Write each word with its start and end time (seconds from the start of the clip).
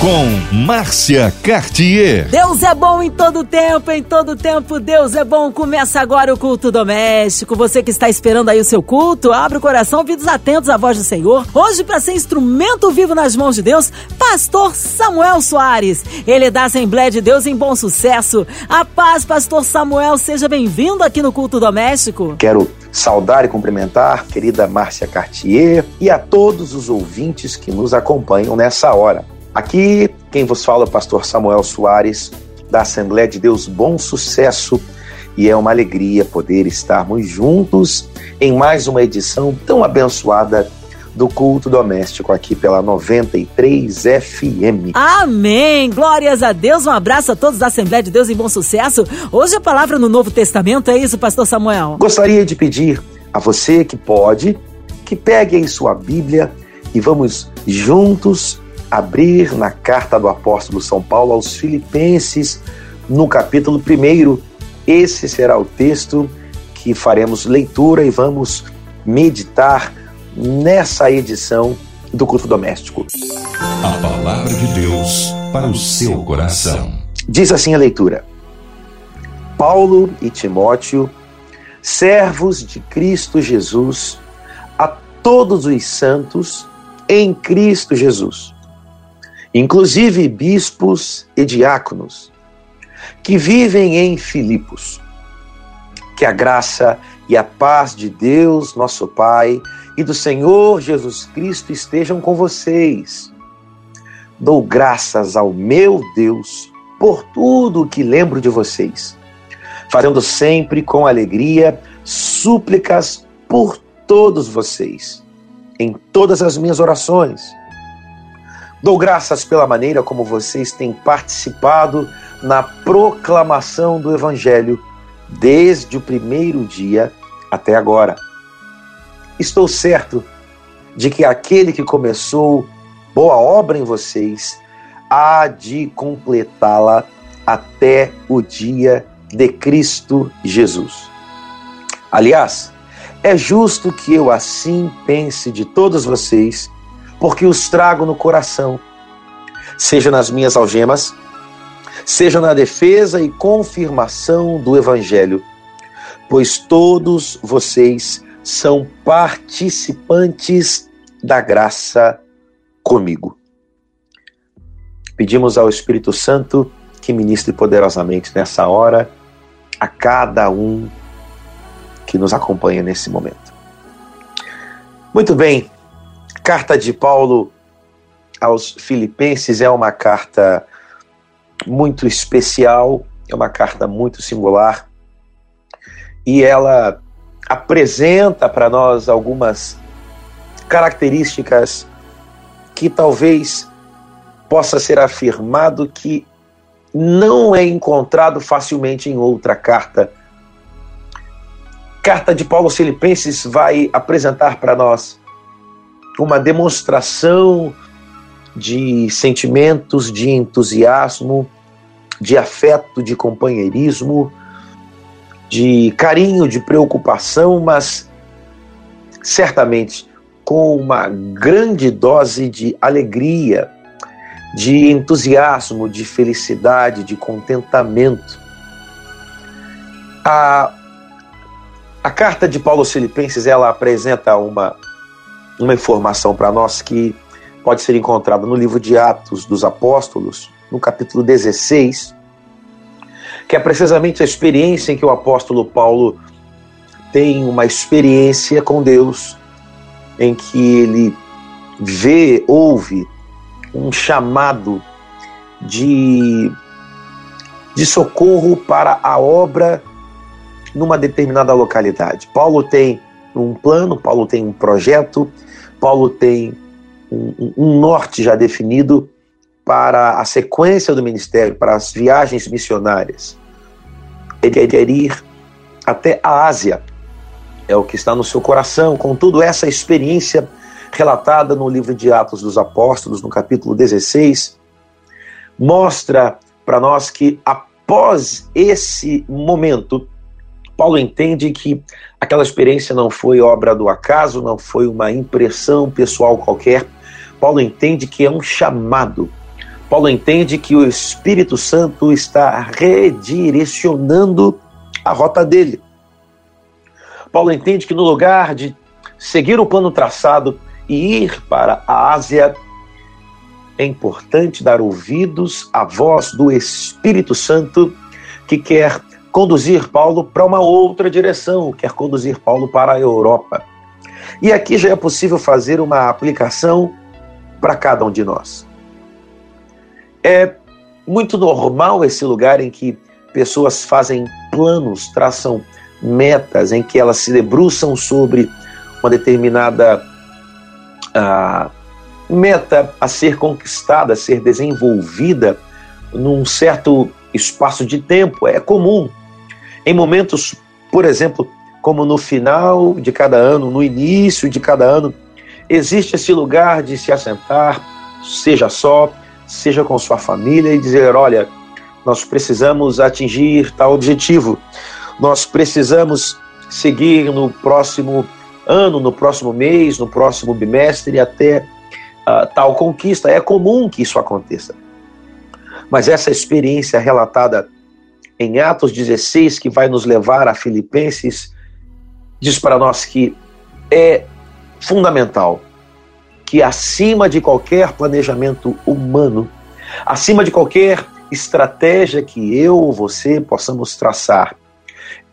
com 0.00 0.24
Márcia 0.64 1.30
Cartier. 1.42 2.26
Deus 2.30 2.62
é 2.62 2.74
bom 2.74 3.02
em 3.02 3.10
todo 3.10 3.44
tempo, 3.44 3.90
em 3.90 4.02
todo 4.02 4.34
tempo 4.34 4.80
Deus 4.80 5.14
é 5.14 5.22
bom. 5.22 5.52
Começa 5.52 6.00
agora 6.00 6.32
o 6.32 6.38
culto 6.38 6.72
doméstico. 6.72 7.54
Você 7.54 7.82
que 7.82 7.90
está 7.90 8.08
esperando 8.08 8.48
aí 8.48 8.58
o 8.58 8.64
seu 8.64 8.82
culto, 8.82 9.30
abre 9.30 9.58
o 9.58 9.60
coração, 9.60 9.98
ouvidos 9.98 10.26
atentos 10.26 10.70
à 10.70 10.78
voz 10.78 10.96
do 10.96 11.04
Senhor. 11.04 11.46
Hoje, 11.52 11.84
para 11.84 12.00
ser 12.00 12.12
instrumento 12.12 12.90
vivo 12.90 13.14
nas 13.14 13.36
mãos 13.36 13.56
de 13.56 13.62
Deus, 13.62 13.92
Pastor 14.18 14.74
Samuel 14.74 15.42
Soares. 15.42 16.02
Ele 16.26 16.46
é 16.46 16.50
da 16.50 16.64
Assembleia 16.64 17.10
de 17.10 17.20
Deus 17.20 17.44
em 17.44 17.54
Bom 17.54 17.76
Sucesso. 17.76 18.46
A 18.70 18.86
paz, 18.86 19.26
Pastor 19.26 19.66
Samuel, 19.66 20.16
seja 20.16 20.48
bem-vindo 20.48 21.04
aqui 21.04 21.20
no 21.20 21.30
culto 21.30 21.60
doméstico. 21.60 22.36
Quero 22.38 22.70
saudar 22.90 23.44
e 23.44 23.48
cumprimentar 23.48 24.24
querida 24.28 24.66
Márcia 24.66 25.06
Cartier 25.06 25.84
e 26.00 26.08
a 26.08 26.18
todos 26.18 26.74
os 26.74 26.88
ouvintes 26.88 27.54
que 27.54 27.70
nos 27.70 27.92
acompanham 27.92 28.56
nessa 28.56 28.94
hora. 28.94 29.26
Aqui 29.54 30.10
quem 30.30 30.44
vos 30.44 30.64
fala 30.64 30.84
é 30.84 30.88
o 30.88 30.90
pastor 30.90 31.24
Samuel 31.26 31.62
Soares, 31.62 32.30
da 32.70 32.82
Assembleia 32.82 33.26
de 33.26 33.40
Deus 33.40 33.66
Bom 33.66 33.98
Sucesso, 33.98 34.80
e 35.36 35.48
é 35.48 35.56
uma 35.56 35.70
alegria 35.70 36.24
poder 36.24 36.66
estarmos 36.66 37.28
juntos 37.28 38.08
em 38.40 38.56
mais 38.56 38.86
uma 38.86 39.02
edição 39.02 39.56
tão 39.66 39.82
abençoada 39.82 40.70
do 41.14 41.28
culto 41.28 41.68
doméstico 41.68 42.32
aqui 42.32 42.54
pela 42.54 42.80
93 42.80 44.02
FM. 44.02 44.94
Amém! 44.94 45.90
Glórias 45.90 46.42
a 46.42 46.52
Deus, 46.52 46.86
um 46.86 46.90
abraço 46.90 47.32
a 47.32 47.36
todos 47.36 47.58
da 47.58 47.66
Assembleia 47.66 48.04
de 48.04 48.10
Deus 48.12 48.28
em 48.28 48.36
Bom 48.36 48.48
Sucesso. 48.48 49.04
Hoje 49.32 49.56
a 49.56 49.60
palavra 49.60 49.98
no 49.98 50.08
Novo 50.08 50.30
Testamento, 50.30 50.90
é 50.92 50.96
isso, 50.96 51.18
pastor 51.18 51.46
Samuel? 51.46 51.96
Gostaria 51.98 52.46
de 52.46 52.54
pedir 52.54 53.02
a 53.32 53.40
você 53.40 53.84
que 53.84 53.96
pode, 53.96 54.56
que 55.04 55.16
pegue 55.16 55.56
aí 55.56 55.66
sua 55.66 55.92
Bíblia 55.92 56.52
e 56.94 57.00
vamos 57.00 57.50
juntos 57.66 58.59
abrir 58.90 59.54
na 59.54 59.70
carta 59.70 60.18
do 60.18 60.28
apóstolo 60.28 60.80
São 60.80 61.00
Paulo 61.00 61.32
aos 61.32 61.54
Filipenses, 61.54 62.60
no 63.08 63.28
capítulo 63.28 63.78
1. 63.78 64.38
Esse 64.86 65.28
será 65.28 65.56
o 65.56 65.64
texto 65.64 66.28
que 66.74 66.92
faremos 66.94 67.46
leitura 67.46 68.04
e 68.04 68.10
vamos 68.10 68.64
meditar 69.06 69.92
nessa 70.34 71.10
edição 71.10 71.76
do 72.12 72.26
culto 72.26 72.48
doméstico. 72.48 73.06
A 73.84 74.02
palavra 74.02 74.52
de 74.52 74.66
Deus 74.74 75.32
para 75.52 75.66
o 75.66 75.76
seu 75.76 76.24
coração. 76.24 76.92
Diz 77.28 77.52
assim 77.52 77.74
a 77.74 77.78
leitura: 77.78 78.24
Paulo 79.56 80.10
e 80.20 80.30
Timóteo, 80.30 81.08
servos 81.80 82.64
de 82.64 82.80
Cristo 82.80 83.40
Jesus, 83.40 84.18
a 84.76 84.88
todos 85.22 85.66
os 85.66 85.84
santos 85.84 86.66
em 87.08 87.32
Cristo 87.32 87.94
Jesus 87.94 88.54
inclusive 89.54 90.28
bispos 90.28 91.26
e 91.36 91.44
diáconos, 91.44 92.32
que 93.22 93.36
vivem 93.36 93.96
em 93.96 94.16
Filipos. 94.16 95.00
Que 96.16 96.24
a 96.24 96.32
graça 96.32 96.98
e 97.28 97.36
a 97.36 97.42
paz 97.42 97.94
de 97.94 98.10
Deus, 98.10 98.74
nosso 98.74 99.08
Pai, 99.08 99.60
e 99.96 100.04
do 100.04 100.14
Senhor 100.14 100.80
Jesus 100.80 101.26
Cristo 101.34 101.72
estejam 101.72 102.20
com 102.20 102.34
vocês. 102.34 103.32
Dou 104.38 104.62
graças 104.62 105.36
ao 105.36 105.52
meu 105.52 106.02
Deus 106.14 106.70
por 106.98 107.24
tudo 107.34 107.82
o 107.82 107.86
que 107.86 108.02
lembro 108.02 108.40
de 108.40 108.48
vocês, 108.48 109.16
fazendo 109.90 110.20
sempre 110.20 110.82
com 110.82 111.06
alegria 111.06 111.80
súplicas 112.04 113.26
por 113.48 113.78
todos 114.06 114.48
vocês, 114.48 115.22
em 115.78 115.94
todas 116.12 116.42
as 116.42 116.58
minhas 116.58 116.80
orações 116.80 117.40
Dou 118.82 118.96
graças 118.96 119.44
pela 119.44 119.66
maneira 119.66 120.02
como 120.02 120.24
vocês 120.24 120.72
têm 120.72 120.92
participado 120.92 122.08
na 122.42 122.62
proclamação 122.62 124.00
do 124.00 124.14
Evangelho 124.14 124.82
desde 125.28 125.98
o 125.98 126.00
primeiro 126.00 126.64
dia 126.64 127.12
até 127.50 127.74
agora. 127.74 128.16
Estou 129.38 129.68
certo 129.68 130.24
de 130.96 131.10
que 131.10 131.24
aquele 131.24 131.72
que 131.72 131.84
começou 131.84 132.66
boa 133.14 133.36
obra 133.36 133.76
em 133.76 133.84
vocês 133.84 134.58
há 135.10 135.46
de 135.46 135.92
completá-la 135.94 137.04
até 137.46 138.10
o 138.28 138.40
dia 138.40 139.06
de 139.28 139.48
Cristo 139.48 140.32
Jesus. 140.42 141.10
Aliás, 142.10 142.72
é 143.22 143.36
justo 143.36 143.92
que 143.92 144.14
eu 144.14 144.30
assim 144.30 144.90
pense 145.06 145.52
de 145.52 145.66
todos 145.66 146.06
vocês 146.06 146.70
porque 147.20 147.44
os 147.44 147.68
trago 147.68 148.06
no 148.06 148.16
coração, 148.16 148.80
seja 149.76 150.10
nas 150.10 150.30
minhas 150.30 150.56
algemas, 150.56 151.14
seja 152.06 152.40
na 152.40 152.54
defesa 152.54 153.20
e 153.20 153.28
confirmação 153.28 154.58
do 154.58 154.76
Evangelho, 154.76 155.44
pois 156.28 156.58
todos 156.58 157.38
vocês 157.42 158.24
são 158.42 158.86
participantes 159.04 160.88
da 161.22 161.42
graça 161.42 162.18
comigo. 162.82 163.36
Pedimos 165.14 165.58
ao 165.58 165.68
Espírito 165.68 166.14
Santo 166.14 166.72
que 167.02 167.12
ministre 167.12 167.52
poderosamente 167.52 168.32
nessa 168.34 168.66
hora 168.66 169.10
a 169.78 169.86
cada 169.86 170.48
um 170.48 170.88
que 172.06 172.16
nos 172.16 172.32
acompanha 172.32 172.82
nesse 172.82 173.10
momento. 173.10 173.52
Muito 175.12 175.34
bem, 175.34 175.70
carta 176.42 176.76
de 176.76 176.92
Paulo 176.92 177.52
aos 178.40 178.70
Filipenses 178.72 179.60
é 179.60 179.68
uma 179.68 179.92
carta 179.92 180.66
muito 181.66 182.06
especial, 182.06 183.04
é 183.28 183.34
uma 183.34 183.48
carta 183.48 183.86
muito 183.86 184.22
singular 184.22 184.88
e 186.26 186.42
ela 186.42 187.00
apresenta 187.48 188.48
para 188.48 188.70
nós 188.70 189.08
algumas 189.08 189.76
características 190.68 191.86
que 192.74 192.88
talvez 192.88 193.68
possa 194.48 194.80
ser 194.80 194.98
afirmado 194.98 195.88
que 195.88 196.26
não 196.94 197.54
é 197.54 197.64
encontrado 197.64 198.40
facilmente 198.40 199.10
em 199.10 199.16
outra 199.16 199.54
carta. 199.54 200.12
Carta 202.02 202.34
de 202.34 202.44
Paulo 202.44 202.66
aos 202.66 202.76
Filipenses 202.76 203.44
vai 203.44 203.90
apresentar 203.92 204.56
para 204.58 204.74
nós 204.74 205.19
uma 206.22 206.38
demonstração 206.38 207.74
de 208.54 209.08
sentimentos 209.10 210.12
de 210.12 210.30
entusiasmo, 210.30 211.48
de 212.20 212.36
afeto, 212.36 213.02
de 213.02 213.16
companheirismo, 213.16 214.32
de 215.48 215.92
carinho, 215.96 216.46
de 216.48 216.60
preocupação, 216.60 217.60
mas 217.60 218.08
certamente 219.22 220.08
com 220.44 220.76
uma 220.76 221.08
grande 221.08 221.90
dose 221.90 222.48
de 222.48 222.76
alegria, 222.80 223.70
de 224.54 224.90
entusiasmo, 224.90 225.88
de 225.88 226.04
felicidade, 226.04 227.04
de 227.04 227.16
contentamento. 227.16 228.38
A, 230.24 230.74
a 232.02 232.10
carta 232.10 232.48
de 232.48 232.58
Paulo 232.58 232.80
aos 232.80 232.92
Filipenses 232.92 233.46
ela 233.46 233.68
apresenta 233.68 234.36
uma 234.36 234.76
uma 235.60 235.74
informação 235.74 236.34
para 236.34 236.50
nós 236.50 236.82
que 236.82 237.14
pode 237.62 237.82
ser 237.82 237.94
encontrada 237.94 238.46
no 238.46 238.54
livro 238.54 238.80
de 238.80 238.96
Atos 238.96 239.44
dos 239.44 239.62
Apóstolos, 239.64 240.50
no 240.72 240.80
capítulo 240.80 241.22
16, 241.22 242.14
que 243.46 243.56
é 243.56 243.58
precisamente 243.58 244.22
a 244.22 244.24
experiência 244.24 244.92
em 244.92 244.96
que 244.96 245.04
o 245.04 245.10
apóstolo 245.10 245.64
Paulo 245.64 246.18
tem 247.12 247.44
uma 247.44 247.66
experiência 247.66 248.62
com 248.62 248.82
Deus, 248.82 249.36
em 250.18 250.34
que 250.34 250.78
ele 250.78 251.16
vê, 251.78 252.44
ouve 252.46 253.06
um 253.74 253.90
chamado 253.90 254.82
de, 255.60 256.50
de 257.74 257.84
socorro 257.84 258.56
para 258.56 258.98
a 259.02 259.18
obra 259.18 259.82
numa 260.74 260.96
determinada 260.96 261.52
localidade. 261.52 262.28
Paulo 262.32 262.62
tem 262.62 263.00
um 263.34 263.54
plano, 263.54 263.96
Paulo 263.96 264.26
tem 264.26 264.44
um 264.44 264.52
projeto, 264.52 265.30
Paulo 265.80 266.10
tem 266.10 266.54
um, 267.10 267.52
um, 267.56 267.80
norte 267.80 268.22
já 268.22 268.36
definido 268.36 269.08
para 269.64 270.20
a 270.20 270.24
sequência 270.24 270.94
do 270.94 271.02
ministério, 271.02 271.54
para 271.54 271.74
as 271.74 271.92
viagens 271.92 272.46
missionárias. 272.46 273.38
Ele 274.42 274.66
quer 274.66 274.88
ir 274.88 275.24
até 275.86 276.20
a 276.22 276.46
Ásia, 276.46 276.82
é 277.66 277.74
o 277.74 277.84
que 277.84 277.96
está 277.96 278.14
no 278.14 278.24
seu 278.24 278.40
coração, 278.40 278.96
com 278.96 279.14
toda 279.14 279.44
essa 279.44 279.66
experiência 279.66 280.48
relatada 280.92 281.54
no 281.54 281.68
livro 281.68 281.94
de 281.94 282.12
Atos 282.12 282.42
dos 282.42 282.58
Apóstolos, 282.58 283.22
no 283.22 283.28
capítulo 283.28 283.74
16, 283.74 284.58
mostra 285.58 286.38
para 286.64 286.80
nós 286.80 287.10
que 287.10 287.40
após 287.44 288.50
esse 288.54 289.24
momento, 289.28 290.08
Paulo 290.80 290.96
entende 290.96 291.50
que 291.50 291.82
aquela 292.18 292.42
experiência 292.42 292.94
não 292.94 293.10
foi 293.10 293.38
obra 293.38 293.74
do 293.74 293.86
acaso, 293.86 294.40
não 294.40 294.56
foi 294.56 294.86
uma 294.86 295.12
impressão 295.12 295.90
pessoal 295.90 296.38
qualquer. 296.38 296.86
Paulo 297.38 297.60
entende 297.60 298.06
que 298.06 298.24
é 298.24 298.30
um 298.30 298.40
chamado. 298.40 299.30
Paulo 299.90 300.08
entende 300.08 300.56
que 300.56 300.74
o 300.74 300.86
Espírito 300.86 301.58
Santo 301.58 302.10
está 302.10 302.58
redirecionando 302.60 304.58
a 305.04 305.12
rota 305.12 305.44
dele. 305.44 305.82
Paulo 307.30 307.52
entende 307.52 307.86
que 307.86 307.92
no 307.92 308.02
lugar 308.02 308.54
de 308.54 308.74
seguir 309.18 309.60
o 309.60 309.66
plano 309.66 309.90
traçado 309.90 310.58
e 310.88 311.24
ir 311.24 311.42
para 311.42 311.84
a 311.86 312.14
Ásia, 312.14 312.54
é 313.76 313.84
importante 313.84 314.64
dar 314.64 314.80
ouvidos 314.80 315.68
à 315.74 315.84
voz 315.84 316.32
do 316.32 316.50
Espírito 316.50 317.34
Santo 317.34 317.94
que 318.46 318.56
quer 318.56 319.09
conduzir 319.32 319.88
Paulo 319.88 320.24
para 320.24 320.44
uma 320.44 320.60
outra 320.60 321.10
direção, 321.10 321.72
quer 321.72 321.92
conduzir 321.92 322.38
Paulo 322.38 322.68
para 322.68 322.92
a 322.92 323.00
Europa. 323.00 323.62
E 324.42 324.52
aqui 324.52 324.76
já 324.76 324.90
é 324.90 324.96
possível 324.96 325.38
fazer 325.38 325.80
uma 325.80 326.08
aplicação 326.08 326.92
para 327.60 327.76
cada 327.76 328.04
um 328.04 328.10
de 328.10 328.24
nós. 328.24 328.66
É 330.22 330.54
muito 331.06 331.38
normal 331.38 332.04
esse 332.04 332.24
lugar 332.24 332.60
em 332.60 332.70
que 332.70 332.98
pessoas 333.32 333.84
fazem 333.84 334.24
planos, 334.50 335.08
traçam 335.08 335.62
metas, 336.02 336.72
em 336.72 336.82
que 336.82 336.98
elas 336.98 337.18
se 337.18 337.32
debruçam 337.32 337.94
sobre 337.94 338.50
uma 339.02 339.10
determinada 339.10 340.02
uh, 341.16 341.70
meta 342.28 342.94
a 343.00 343.08
ser 343.08 343.36
conquistada, 343.36 344.12
a 344.12 344.16
ser 344.16 344.40
desenvolvida 344.40 345.58
num 346.12 346.44
certo 346.44 347.10
espaço 347.32 347.84
de 347.84 348.00
tempo. 348.00 348.46
É 348.46 348.58
comum 348.60 349.08
em 349.84 349.94
momentos, 349.94 350.54
por 350.90 351.04
exemplo, 351.04 351.48
como 351.80 352.04
no 352.04 352.18
final 352.18 352.94
de 352.94 353.10
cada 353.10 353.36
ano, 353.36 353.70
no 353.70 353.82
início 353.82 354.48
de 354.48 354.60
cada 354.60 354.84
ano, 354.84 355.14
existe 355.68 356.16
esse 356.16 356.32
lugar 356.32 356.82
de 356.82 356.98
se 356.98 357.10
assentar, 357.10 357.80
seja 358.22 358.68
só, 358.68 359.12
seja 359.46 359.82
com 359.82 359.98
sua 359.98 360.18
família, 360.18 360.74
e 360.74 360.78
dizer: 360.78 361.14
olha, 361.16 361.48
nós 362.04 362.24
precisamos 362.24 363.00
atingir 363.00 363.72
tal 363.72 363.94
objetivo, 363.94 364.58
nós 365.18 365.46
precisamos 365.46 366.38
seguir 366.68 367.32
no 367.32 367.50
próximo 367.50 368.26
ano, 368.66 369.00
no 369.00 369.12
próximo 369.12 369.52
mês, 369.52 369.98
no 369.98 370.06
próximo 370.06 370.54
bimestre, 370.54 371.18
até 371.18 371.66
uh, 372.26 372.46
tal 372.54 372.74
conquista. 372.74 373.30
É 373.30 373.40
comum 373.40 373.88
que 373.88 374.02
isso 374.02 374.18
aconteça. 374.18 374.74
Mas 375.90 376.08
essa 376.08 376.30
experiência 376.30 377.00
relatada 377.00 377.68
em 378.40 378.58
Atos 378.58 378.90
16, 378.90 379.58
que 379.58 379.68
vai 379.68 379.86
nos 379.86 380.06
levar 380.06 380.48
a 380.48 380.54
Filipenses, 380.54 381.54
diz 382.40 382.58
para 382.58 382.78
nós 382.78 383.04
que 383.04 383.36
é 383.90 384.24
fundamental 384.80 385.60
que 386.46 386.62
acima 386.62 387.28
de 387.28 387.38
qualquer 387.38 387.92
planejamento 387.92 388.74
humano, 388.86 389.46
acima 390.06 390.42
de 390.42 390.50
qualquer 390.50 391.04
estratégia 391.30 392.22
que 392.22 392.56
eu 392.58 392.76
ou 392.76 392.92
você 392.94 393.42
possamos 393.42 393.94
traçar, 393.96 394.56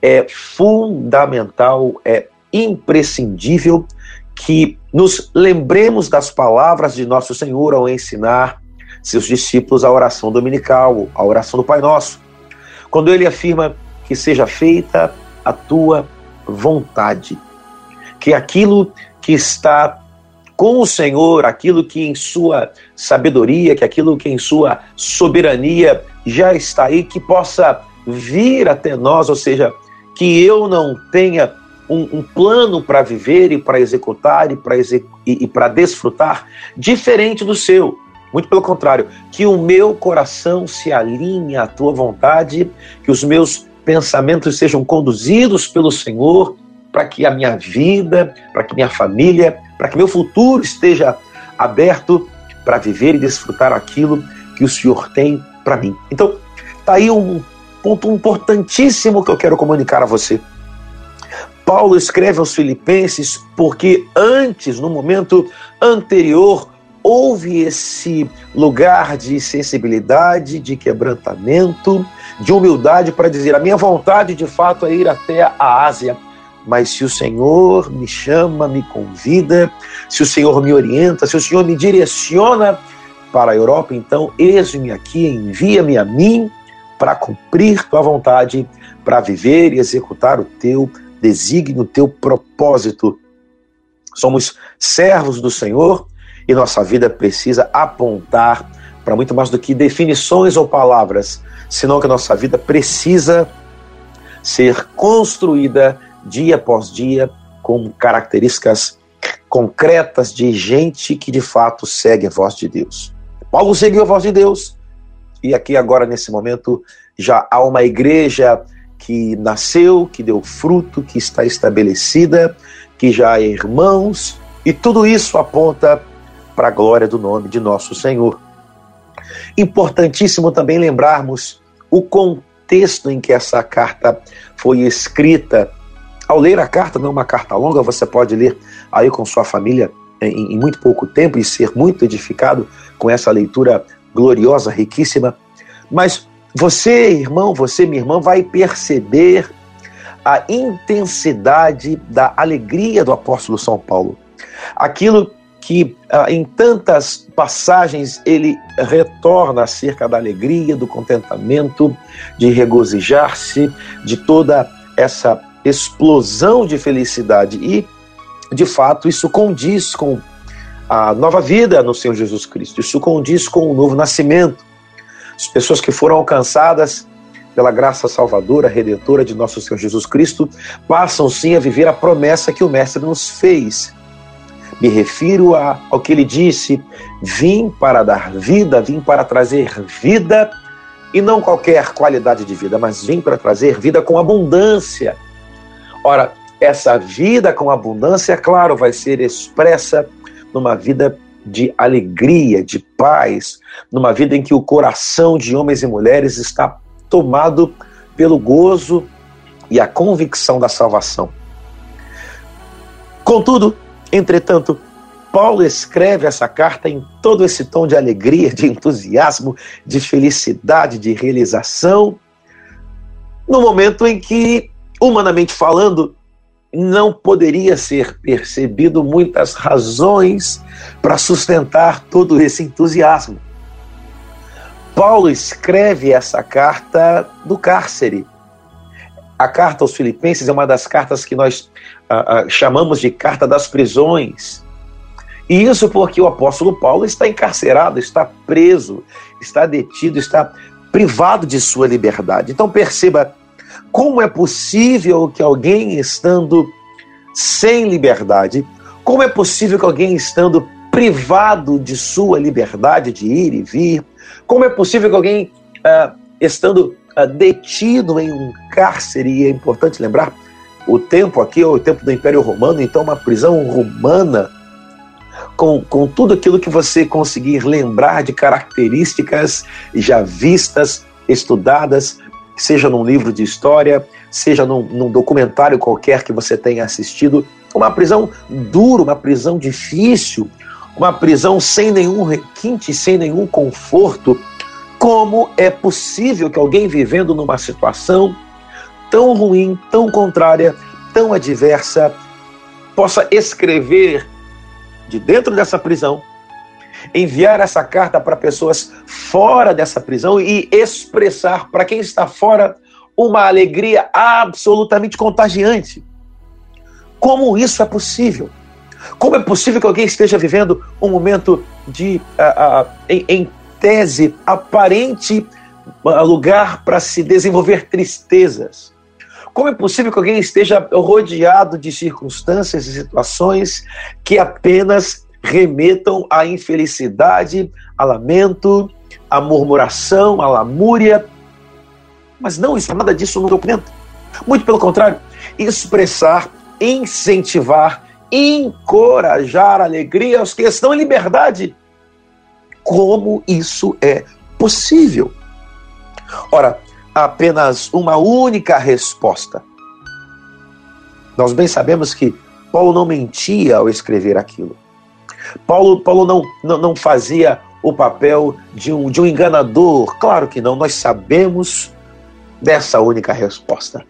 é 0.01 0.27
fundamental, 0.29 1.93
é 2.03 2.27
imprescindível 2.51 3.87
que 4.35 4.77
nos 4.93 5.31
lembremos 5.33 6.09
das 6.09 6.29
palavras 6.29 6.93
de 6.93 7.05
nosso 7.05 7.33
Senhor 7.33 7.73
ao 7.73 7.87
ensinar 7.87 8.61
seus 9.01 9.25
discípulos 9.25 9.85
a 9.85 9.91
oração 9.91 10.29
dominical, 10.29 11.07
a 11.15 11.23
oração 11.23 11.57
do 11.57 11.63
Pai 11.63 11.79
Nosso. 11.79 12.26
Quando 12.89 13.13
ele 13.13 13.25
afirma 13.25 13.75
que 14.05 14.15
seja 14.15 14.47
feita 14.47 15.13
a 15.43 15.53
tua 15.53 16.07
vontade, 16.45 17.37
que 18.19 18.33
aquilo 18.33 18.91
que 19.21 19.33
está 19.33 20.01
com 20.55 20.79
o 20.81 20.87
Senhor, 20.87 21.45
aquilo 21.45 21.83
que 21.83 22.07
em 22.07 22.15
sua 22.15 22.71
sabedoria, 22.95 23.75
que 23.75 23.83
aquilo 23.83 24.17
que 24.17 24.27
em 24.27 24.39
sua 24.39 24.79
soberania 24.95 26.03
já 26.25 26.53
está 26.53 26.85
aí, 26.85 27.03
que 27.03 27.19
possa 27.19 27.79
vir 28.07 28.67
até 28.67 28.95
nós, 28.95 29.29
ou 29.29 29.35
seja, 29.35 29.71
que 30.17 30.43
eu 30.43 30.67
não 30.67 30.95
tenha 31.11 31.53
um, 31.87 32.17
um 32.17 32.23
plano 32.23 32.81
para 32.81 33.01
viver 33.01 33.51
e 33.51 33.57
para 33.57 33.79
executar 33.79 34.51
e 34.51 34.55
para 34.55 34.77
exec 34.77 35.05
e, 35.25 35.43
e 35.43 35.69
desfrutar 35.69 36.47
diferente 36.75 37.45
do 37.45 37.53
seu. 37.53 37.97
Muito 38.37 38.49
pelo 38.49 38.61
contrário, 38.61 39.07
que 39.31 39.47
o 39.47 39.57
meu 39.57 39.95
coração 39.95 40.67
se 40.67 40.93
alinhe 40.93 41.57
à 41.57 41.65
tua 41.65 41.91
vontade, 41.91 42.69
que 43.03 43.09
os 43.09 43.23
meus 43.23 43.65
pensamentos 43.83 44.59
sejam 44.59 44.85
conduzidos 44.85 45.67
pelo 45.67 45.91
Senhor, 45.91 46.55
para 46.91 47.05
que 47.05 47.25
a 47.25 47.31
minha 47.31 47.57
vida, 47.57 48.35
para 48.53 48.63
que 48.63 48.75
minha 48.75 48.91
família, 48.91 49.57
para 49.75 49.87
que 49.87 49.97
meu 49.97 50.07
futuro 50.07 50.61
esteja 50.61 51.17
aberto 51.57 52.29
para 52.63 52.77
viver 52.77 53.15
e 53.15 53.17
desfrutar 53.17 53.73
aquilo 53.73 54.23
que 54.55 54.63
o 54.63 54.69
Senhor 54.69 55.11
tem 55.13 55.43
para 55.63 55.75
mim. 55.75 55.95
Então, 56.11 56.35
tá 56.85 56.93
aí 56.93 57.09
um 57.09 57.41
ponto 57.81 58.11
importantíssimo 58.11 59.25
que 59.25 59.31
eu 59.31 59.37
quero 59.37 59.57
comunicar 59.57 60.03
a 60.03 60.05
você. 60.05 60.39
Paulo 61.65 61.97
escreve 61.97 62.37
aos 62.37 62.53
Filipenses 62.53 63.43
porque 63.55 64.05
antes, 64.15 64.79
no 64.79 64.91
momento 64.91 65.49
anterior, 65.81 66.76
houve 67.07 67.61
esse 67.61 68.29
lugar 68.53 69.15
de 69.15 69.39
sensibilidade, 69.39 70.59
de 70.59 70.75
quebrantamento, 70.75 72.05
de 72.37 72.51
humildade 72.51 73.13
para 73.13 73.29
dizer: 73.29 73.55
a 73.55 73.59
minha 73.59 73.77
vontade 73.77 74.35
de 74.35 74.45
fato 74.45 74.85
é 74.85 74.93
ir 74.93 75.07
até 75.07 75.43
a 75.43 75.85
Ásia. 75.85 76.17
Mas 76.65 76.89
se 76.89 77.05
o 77.05 77.09
Senhor 77.09 77.89
me 77.89 78.05
chama, 78.05 78.67
me 78.67 78.83
convida, 78.83 79.71
se 80.09 80.21
o 80.21 80.25
Senhor 80.25 80.61
me 80.61 80.73
orienta, 80.73 81.25
se 81.25 81.37
o 81.37 81.39
Senhor 81.39 81.63
me 81.63 81.77
direciona 81.77 82.77
para 83.31 83.53
a 83.53 83.55
Europa, 83.55 83.95
então 83.95 84.33
eis-me 84.37 84.91
aqui, 84.91 85.27
envia-me 85.27 85.97
a 85.97 86.03
mim 86.03 86.51
para 86.99 87.15
cumprir 87.15 87.87
tua 87.87 88.01
vontade, 88.01 88.67
para 89.05 89.21
viver 89.21 89.71
e 89.71 89.79
executar 89.79 90.41
o 90.41 90.43
teu 90.43 90.91
desígnio, 91.21 91.83
o 91.83 91.85
teu 91.85 92.09
propósito. 92.09 93.17
Somos 94.13 94.57
servos 94.77 95.39
do 95.39 95.49
Senhor 95.49 96.05
e 96.47 96.53
nossa 96.53 96.83
vida 96.83 97.09
precisa 97.09 97.69
apontar 97.73 98.69
para 99.03 99.15
muito 99.15 99.33
mais 99.33 99.49
do 99.49 99.59
que 99.59 99.73
definições 99.73 100.57
ou 100.57 100.67
palavras, 100.67 101.41
senão 101.69 101.99
que 101.99 102.05
a 102.05 102.09
nossa 102.09 102.35
vida 102.35 102.57
precisa 102.57 103.47
ser 104.43 104.85
construída 104.95 105.99
dia 106.25 106.55
após 106.55 106.91
dia 106.91 107.29
com 107.61 107.89
características 107.89 108.97
concretas 109.49 110.33
de 110.33 110.51
gente 110.51 111.15
que 111.15 111.31
de 111.31 111.41
fato 111.41 111.85
segue 111.85 112.27
a 112.27 112.29
voz 112.29 112.55
de 112.55 112.67
Deus. 112.67 113.13
Paulo 113.51 113.73
seguiu 113.73 114.01
a 114.01 114.05
voz 114.05 114.23
de 114.23 114.31
Deus 114.31 114.77
e 115.43 115.53
aqui 115.53 115.77
agora 115.77 116.05
nesse 116.05 116.31
momento 116.31 116.83
já 117.17 117.47
há 117.49 117.63
uma 117.63 117.83
igreja 117.83 118.61
que 118.97 119.35
nasceu, 119.37 120.09
que 120.11 120.21
deu 120.21 120.41
fruto, 120.41 121.01
que 121.01 121.17
está 121.17 121.45
estabelecida, 121.45 122.55
que 122.97 123.11
já 123.11 123.39
é 123.39 123.43
irmãos, 123.43 124.39
e 124.65 124.73
tudo 124.73 125.05
isso 125.05 125.37
aponta 125.37 126.01
para 126.57 126.69
a 126.69 126.71
glória 126.71 127.07
do 127.07 127.19
nome 127.19 127.47
de 127.47 127.59
nosso 127.59 127.93
Senhor. 127.93 128.39
Importantíssimo 129.55 130.51
também 130.51 130.79
lembrarmos 130.79 131.61
o 131.91 132.01
contexto 132.01 133.11
em 133.11 133.21
que 133.21 133.31
essa 133.31 133.61
carta 133.61 134.19
foi 134.55 134.79
escrita. 134.79 135.69
Ao 136.27 136.39
ler 136.39 136.59
a 136.59 136.67
carta, 136.67 136.97
não 136.97 137.09
é 137.09 137.11
uma 137.11 137.23
carta 137.23 137.55
longa, 137.55 137.83
você 137.83 138.07
pode 138.07 138.35
ler 138.35 138.57
aí 138.91 139.07
com 139.11 139.23
sua 139.23 139.43
família 139.43 139.91
em, 140.19 140.53
em 140.53 140.57
muito 140.57 140.79
pouco 140.79 141.05
tempo 141.05 141.37
e 141.37 141.43
ser 141.43 141.71
muito 141.75 142.03
edificado 142.03 142.67
com 142.97 143.07
essa 143.07 143.29
leitura 143.29 143.85
gloriosa, 144.11 144.71
riquíssima. 144.71 145.37
Mas 145.91 146.27
você, 146.55 147.11
irmão, 147.11 147.53
você, 147.53 147.85
minha 147.85 148.01
irmã, 148.01 148.19
vai 148.19 148.41
perceber 148.41 149.47
a 150.25 150.43
intensidade 150.49 152.01
da 152.09 152.33
alegria 152.35 153.05
do 153.05 153.11
apóstolo 153.11 153.59
São 153.59 153.77
Paulo. 153.77 154.17
Aquilo 154.75 155.36
que 155.67 155.97
ah, 156.09 156.31
em 156.31 156.45
tantas 156.45 157.27
passagens 157.35 158.21
ele 158.25 158.57
retorna 158.77 159.63
acerca 159.63 160.07
da 160.07 160.15
alegria, 160.15 160.77
do 160.77 160.87
contentamento, 160.87 161.95
de 162.37 162.49
regozijar-se, 162.49 163.69
de 164.05 164.15
toda 164.15 164.65
essa 164.95 165.41
explosão 165.65 166.65
de 166.65 166.77
felicidade. 166.77 167.57
E, 167.57 167.85
de 168.55 168.65
fato, 168.65 169.09
isso 169.09 169.29
condiz 169.29 169.93
com 169.93 170.21
a 170.87 171.13
nova 171.13 171.41
vida 171.41 171.83
no 171.83 171.93
Senhor 171.93 172.13
Jesus 172.13 172.45
Cristo, 172.45 172.79
isso 172.79 172.97
condiz 173.01 173.49
com 173.49 173.69
o 173.69 173.73
novo 173.73 173.93
nascimento. 173.93 174.63
As 175.35 175.47
pessoas 175.47 175.81
que 175.81 175.91
foram 175.91 176.15
alcançadas 176.15 177.05
pela 177.53 177.71
graça 177.71 178.07
salvadora, 178.07 178.69
redentora 178.69 179.25
de 179.25 179.35
nosso 179.35 179.59
Senhor 179.59 179.77
Jesus 179.77 180.05
Cristo, 180.05 180.49
passam 180.87 181.29
sim 181.29 181.57
a 181.57 181.59
viver 181.59 181.89
a 181.89 181.93
promessa 181.93 182.53
que 182.53 182.63
o 182.63 182.69
Mestre 182.69 183.03
nos 183.03 183.29
fez 183.29 183.96
me 184.81 184.87
refiro 184.87 185.55
a, 185.55 185.79
ao 185.89 185.99
que 185.99 186.11
ele 186.11 186.23
disse: 186.23 186.81
vim 187.21 187.69
para 187.69 188.03
dar 188.03 188.31
vida, 188.31 188.81
vim 188.81 188.99
para 188.99 189.23
trazer 189.23 189.81
vida 189.81 190.49
e 191.13 191.21
não 191.21 191.41
qualquer 191.41 191.93
qualidade 191.93 192.45
de 192.45 192.53
vida, 192.53 192.77
mas 192.77 193.03
vim 193.03 193.21
para 193.21 193.37
trazer 193.37 193.79
vida 193.79 194.01
com 194.01 194.17
abundância. 194.17 195.15
Ora, 196.03 196.31
essa 196.59 196.97
vida 196.97 197.53
com 197.53 197.69
abundância, 197.69 198.33
é 198.33 198.37
claro, 198.37 198.75
vai 198.75 198.91
ser 198.91 199.19
expressa 199.19 200.07
numa 200.53 200.75
vida 200.75 201.17
de 201.45 201.73
alegria, 201.77 202.63
de 202.63 202.79
paz, 202.79 203.59
numa 203.91 204.11
vida 204.11 204.35
em 204.35 204.43
que 204.43 204.53
o 204.53 204.61
coração 204.61 205.37
de 205.37 205.55
homens 205.55 205.81
e 205.81 205.87
mulheres 205.87 206.37
está 206.37 206.77
tomado 207.09 207.73
pelo 208.15 208.37
gozo 208.37 209.07
e 209.69 209.79
a 209.79 209.87
convicção 209.87 210.59
da 210.59 210.67
salvação. 210.67 211.29
Contudo, 213.23 213.75
entretanto, 214.11 214.79
Paulo 215.31 215.63
escreve 215.63 216.25
essa 216.25 216.47
carta 216.47 216.89
em 216.89 217.05
todo 217.21 217.43
esse 217.43 217.65
tom 217.65 217.85
de 217.85 217.95
alegria, 217.95 218.53
de 218.53 218.65
entusiasmo, 218.67 219.55
de 219.85 219.99
felicidade, 219.99 220.97
de 220.97 221.13
realização, 221.13 222.17
no 223.47 223.61
momento 223.61 224.05
em 224.05 224.19
que, 224.19 224.69
humanamente 225.01 225.53
falando, 225.53 226.15
não 226.73 227.13
poderia 227.13 227.77
ser 227.77 228.19
percebido 228.19 229.03
muitas 229.03 229.53
razões 229.53 230.61
para 231.01 231.17
sustentar 231.17 232.03
todo 232.05 232.41
esse 232.41 232.63
entusiasmo. 232.63 233.39
Paulo 234.93 235.29
escreve 235.29 236.11
essa 236.11 236.41
carta 236.41 237.29
do 237.45 237.57
cárcere. 237.57 238.25
A 239.37 239.47
carta 239.47 239.83
aos 239.83 239.95
Filipenses 239.95 240.49
é 240.49 240.51
uma 240.51 240.65
das 240.65 240.87
cartas 240.87 241.23
que 241.23 241.35
nós 241.35 241.69
ah, 242.09 242.39
ah, 242.39 242.49
chamamos 242.49 242.99
de 242.99 243.11
carta 243.11 243.47
das 243.47 243.67
prisões. 243.67 244.63
E 245.49 245.63
isso 245.63 245.89
porque 245.89 246.19
o 246.19 246.27
apóstolo 246.27 246.79
Paulo 246.79 247.05
está 247.05 247.27
encarcerado, 247.27 247.99
está 247.99 248.25
preso, 248.45 249.03
está 249.41 249.65
detido, 249.65 250.19
está 250.19 250.51
privado 250.91 251.45
de 251.45 251.61
sua 251.61 251.87
liberdade. 251.87 252.51
Então 252.51 252.69
perceba 252.69 253.35
como 253.91 254.21
é 254.21 254.27
possível 254.27 255.27
que 255.29 255.41
alguém 255.41 255.99
estando 255.99 256.67
sem 257.33 257.87
liberdade, 257.87 258.65
como 259.03 259.21
é 259.21 259.27
possível 259.27 259.77
que 259.77 259.85
alguém 259.85 260.15
estando 260.15 260.67
privado 260.91 261.79
de 261.79 261.95
sua 261.95 262.39
liberdade 262.39 263.13
de 263.13 263.27
ir 263.27 263.53
e 263.53 263.61
vir, 263.61 264.03
como 264.47 264.65
é 264.65 264.69
possível 264.69 265.09
que 265.09 265.15
alguém 265.15 265.51
uh, 265.79 266.17
estando 266.41 266.95
detido 267.25 268.19
em 268.19 268.31
um 268.31 268.53
cárcere, 268.71 269.29
e 269.29 269.45
é 269.45 269.49
importante 269.49 270.01
lembrar, 270.01 270.33
o 270.87 270.99
tempo 270.99 271.41
aqui 271.41 271.61
é 271.61 271.67
o 271.67 271.79
tempo 271.79 272.05
do 272.05 272.11
Império 272.11 272.41
Romano, 272.41 272.81
então 272.81 273.01
uma 273.01 273.15
prisão 273.15 273.65
romana 273.67 274.49
com, 275.55 275.81
com 275.81 276.07
tudo 276.07 276.33
aquilo 276.33 276.59
que 276.59 276.69
você 276.69 277.05
conseguir 277.05 277.65
lembrar 277.65 278.23
de 278.23 278.31
características 278.31 279.65
já 279.93 280.21
vistas, 280.21 281.05
estudadas, 281.27 282.19
seja 282.55 282.89
num 282.89 283.03
livro 283.03 283.33
de 283.33 283.43
história, 283.43 284.05
seja 284.31 284.65
num, 284.65 284.83
num 284.83 285.11
documentário 285.11 285.77
qualquer 285.77 286.23
que 286.23 286.31
você 286.31 286.57
tenha 286.57 286.83
assistido. 286.83 287.45
Uma 287.73 287.91
prisão 287.91 288.29
dura, 288.49 289.03
uma 289.03 289.15
prisão 289.15 289.57
difícil, 289.57 290.49
uma 290.95 291.11
prisão 291.11 291.59
sem 291.59 291.91
nenhum 291.91 292.23
requinte, 292.23 292.93
sem 292.93 293.17
nenhum 293.17 293.45
conforto. 293.45 294.39
Como 294.99 295.49
é 295.57 295.69
possível 295.69 296.49
que 296.49 296.57
alguém 296.57 296.87
vivendo 296.87 297.35
numa 297.35 297.57
situação 297.57 298.35
tão 299.11 299.33
ruim, 299.33 299.77
tão 299.91 300.09
contrária, 300.09 300.75
tão 301.13 301.33
adversa, 301.33 302.13
possa 302.95 303.27
escrever 303.31 304.27
de 305.07 305.19
dentro 305.19 305.55
dessa 305.55 305.77
prisão, 305.79 306.21
enviar 307.13 307.59
essa 307.59 307.83
carta 307.83 308.19
para 308.19 308.35
pessoas 308.35 308.91
fora 309.05 309.73
dessa 309.73 310.01
prisão 310.01 310.41
e 310.41 310.67
expressar 310.71 311.69
para 311.69 311.85
quem 311.85 311.99
está 311.99 312.27
fora 312.27 312.75
uma 313.15 313.47
alegria 313.47 314.09
absolutamente 314.13 315.17
contagiante. 315.17 316.03
Como 317.19 317.57
isso 317.57 317.81
é 317.81 317.85
possível? 317.85 318.49
Como 319.17 319.35
é 319.35 319.39
possível 319.39 319.79
que 319.79 319.87
alguém 319.87 320.05
esteja 320.05 320.37
vivendo 320.37 320.83
um 321.01 321.09
momento 321.09 321.63
de, 321.87 322.21
uh, 322.37 322.81
uh, 322.81 322.87
em, 323.09 323.25
em, 323.27 323.49
tese, 323.79 324.35
aparente 324.45 325.45
uh, 326.03 326.23
lugar 326.23 326.83
para 326.83 326.99
se 326.99 327.23
desenvolver 327.23 327.87
tristezas? 327.89 328.93
Como 329.53 329.69
é 329.69 329.73
possível 329.73 330.11
que 330.11 330.19
alguém 330.19 330.37
esteja 330.37 330.87
rodeado 330.93 331.79
de 331.79 331.91
circunstâncias 331.91 332.85
e 332.85 332.93
situações 332.93 333.83
que 334.23 334.37
apenas 334.37 335.25
remetam 335.41 336.27
à 336.29 336.45
infelicidade, 336.45 337.71
a 337.97 338.05
lamento, 338.05 338.87
a 339.27 339.41
murmuração, 339.41 340.41
a 340.41 340.47
lamúria? 340.47 341.25
Mas 342.39 342.59
não 342.59 342.77
está 342.77 342.93
nada 342.93 343.15
disso 343.15 343.41
no 343.41 343.49
documento. 343.49 343.91
Muito 344.45 344.63
pelo 344.63 344.77
contrário, 344.77 345.17
expressar, 345.57 346.47
incentivar, 346.79 348.03
encorajar 348.31 349.81
alegria 349.81 350.39
aos 350.39 350.53
que 350.53 350.61
estão 350.63 350.93
em 350.93 350.97
liberdade. 350.97 351.75
Como 352.87 353.43
isso 353.45 353.97
é 353.99 354.23
possível? 354.57 355.33
Ora, 356.49 356.79
apenas 357.13 357.91
uma 357.91 358.15
única 358.15 358.77
resposta. 358.77 359.61
Nós 361.37 361.51
bem 361.51 361.67
sabemos 361.67 362.13
que 362.13 362.33
Paulo 362.71 362.93
não 362.93 363.05
mentia 363.05 363.75
ao 363.75 363.89
escrever 363.89 364.37
aquilo. 364.37 364.73
Paulo, 365.67 365.99
Paulo 365.99 366.25
não, 366.25 366.41
não, 366.63 366.77
não 366.77 366.95
fazia 366.95 367.59
o 367.83 367.91
papel 367.91 368.55
de 368.73 368.93
um, 368.93 369.11
de 369.11 369.19
um 369.19 369.25
enganador. 369.25 370.17
Claro 370.17 370.47
que 370.47 370.61
não, 370.61 370.77
nós 370.77 370.93
sabemos 370.93 371.93
dessa 372.61 373.01
única 373.01 373.33
resposta. 373.33 374.05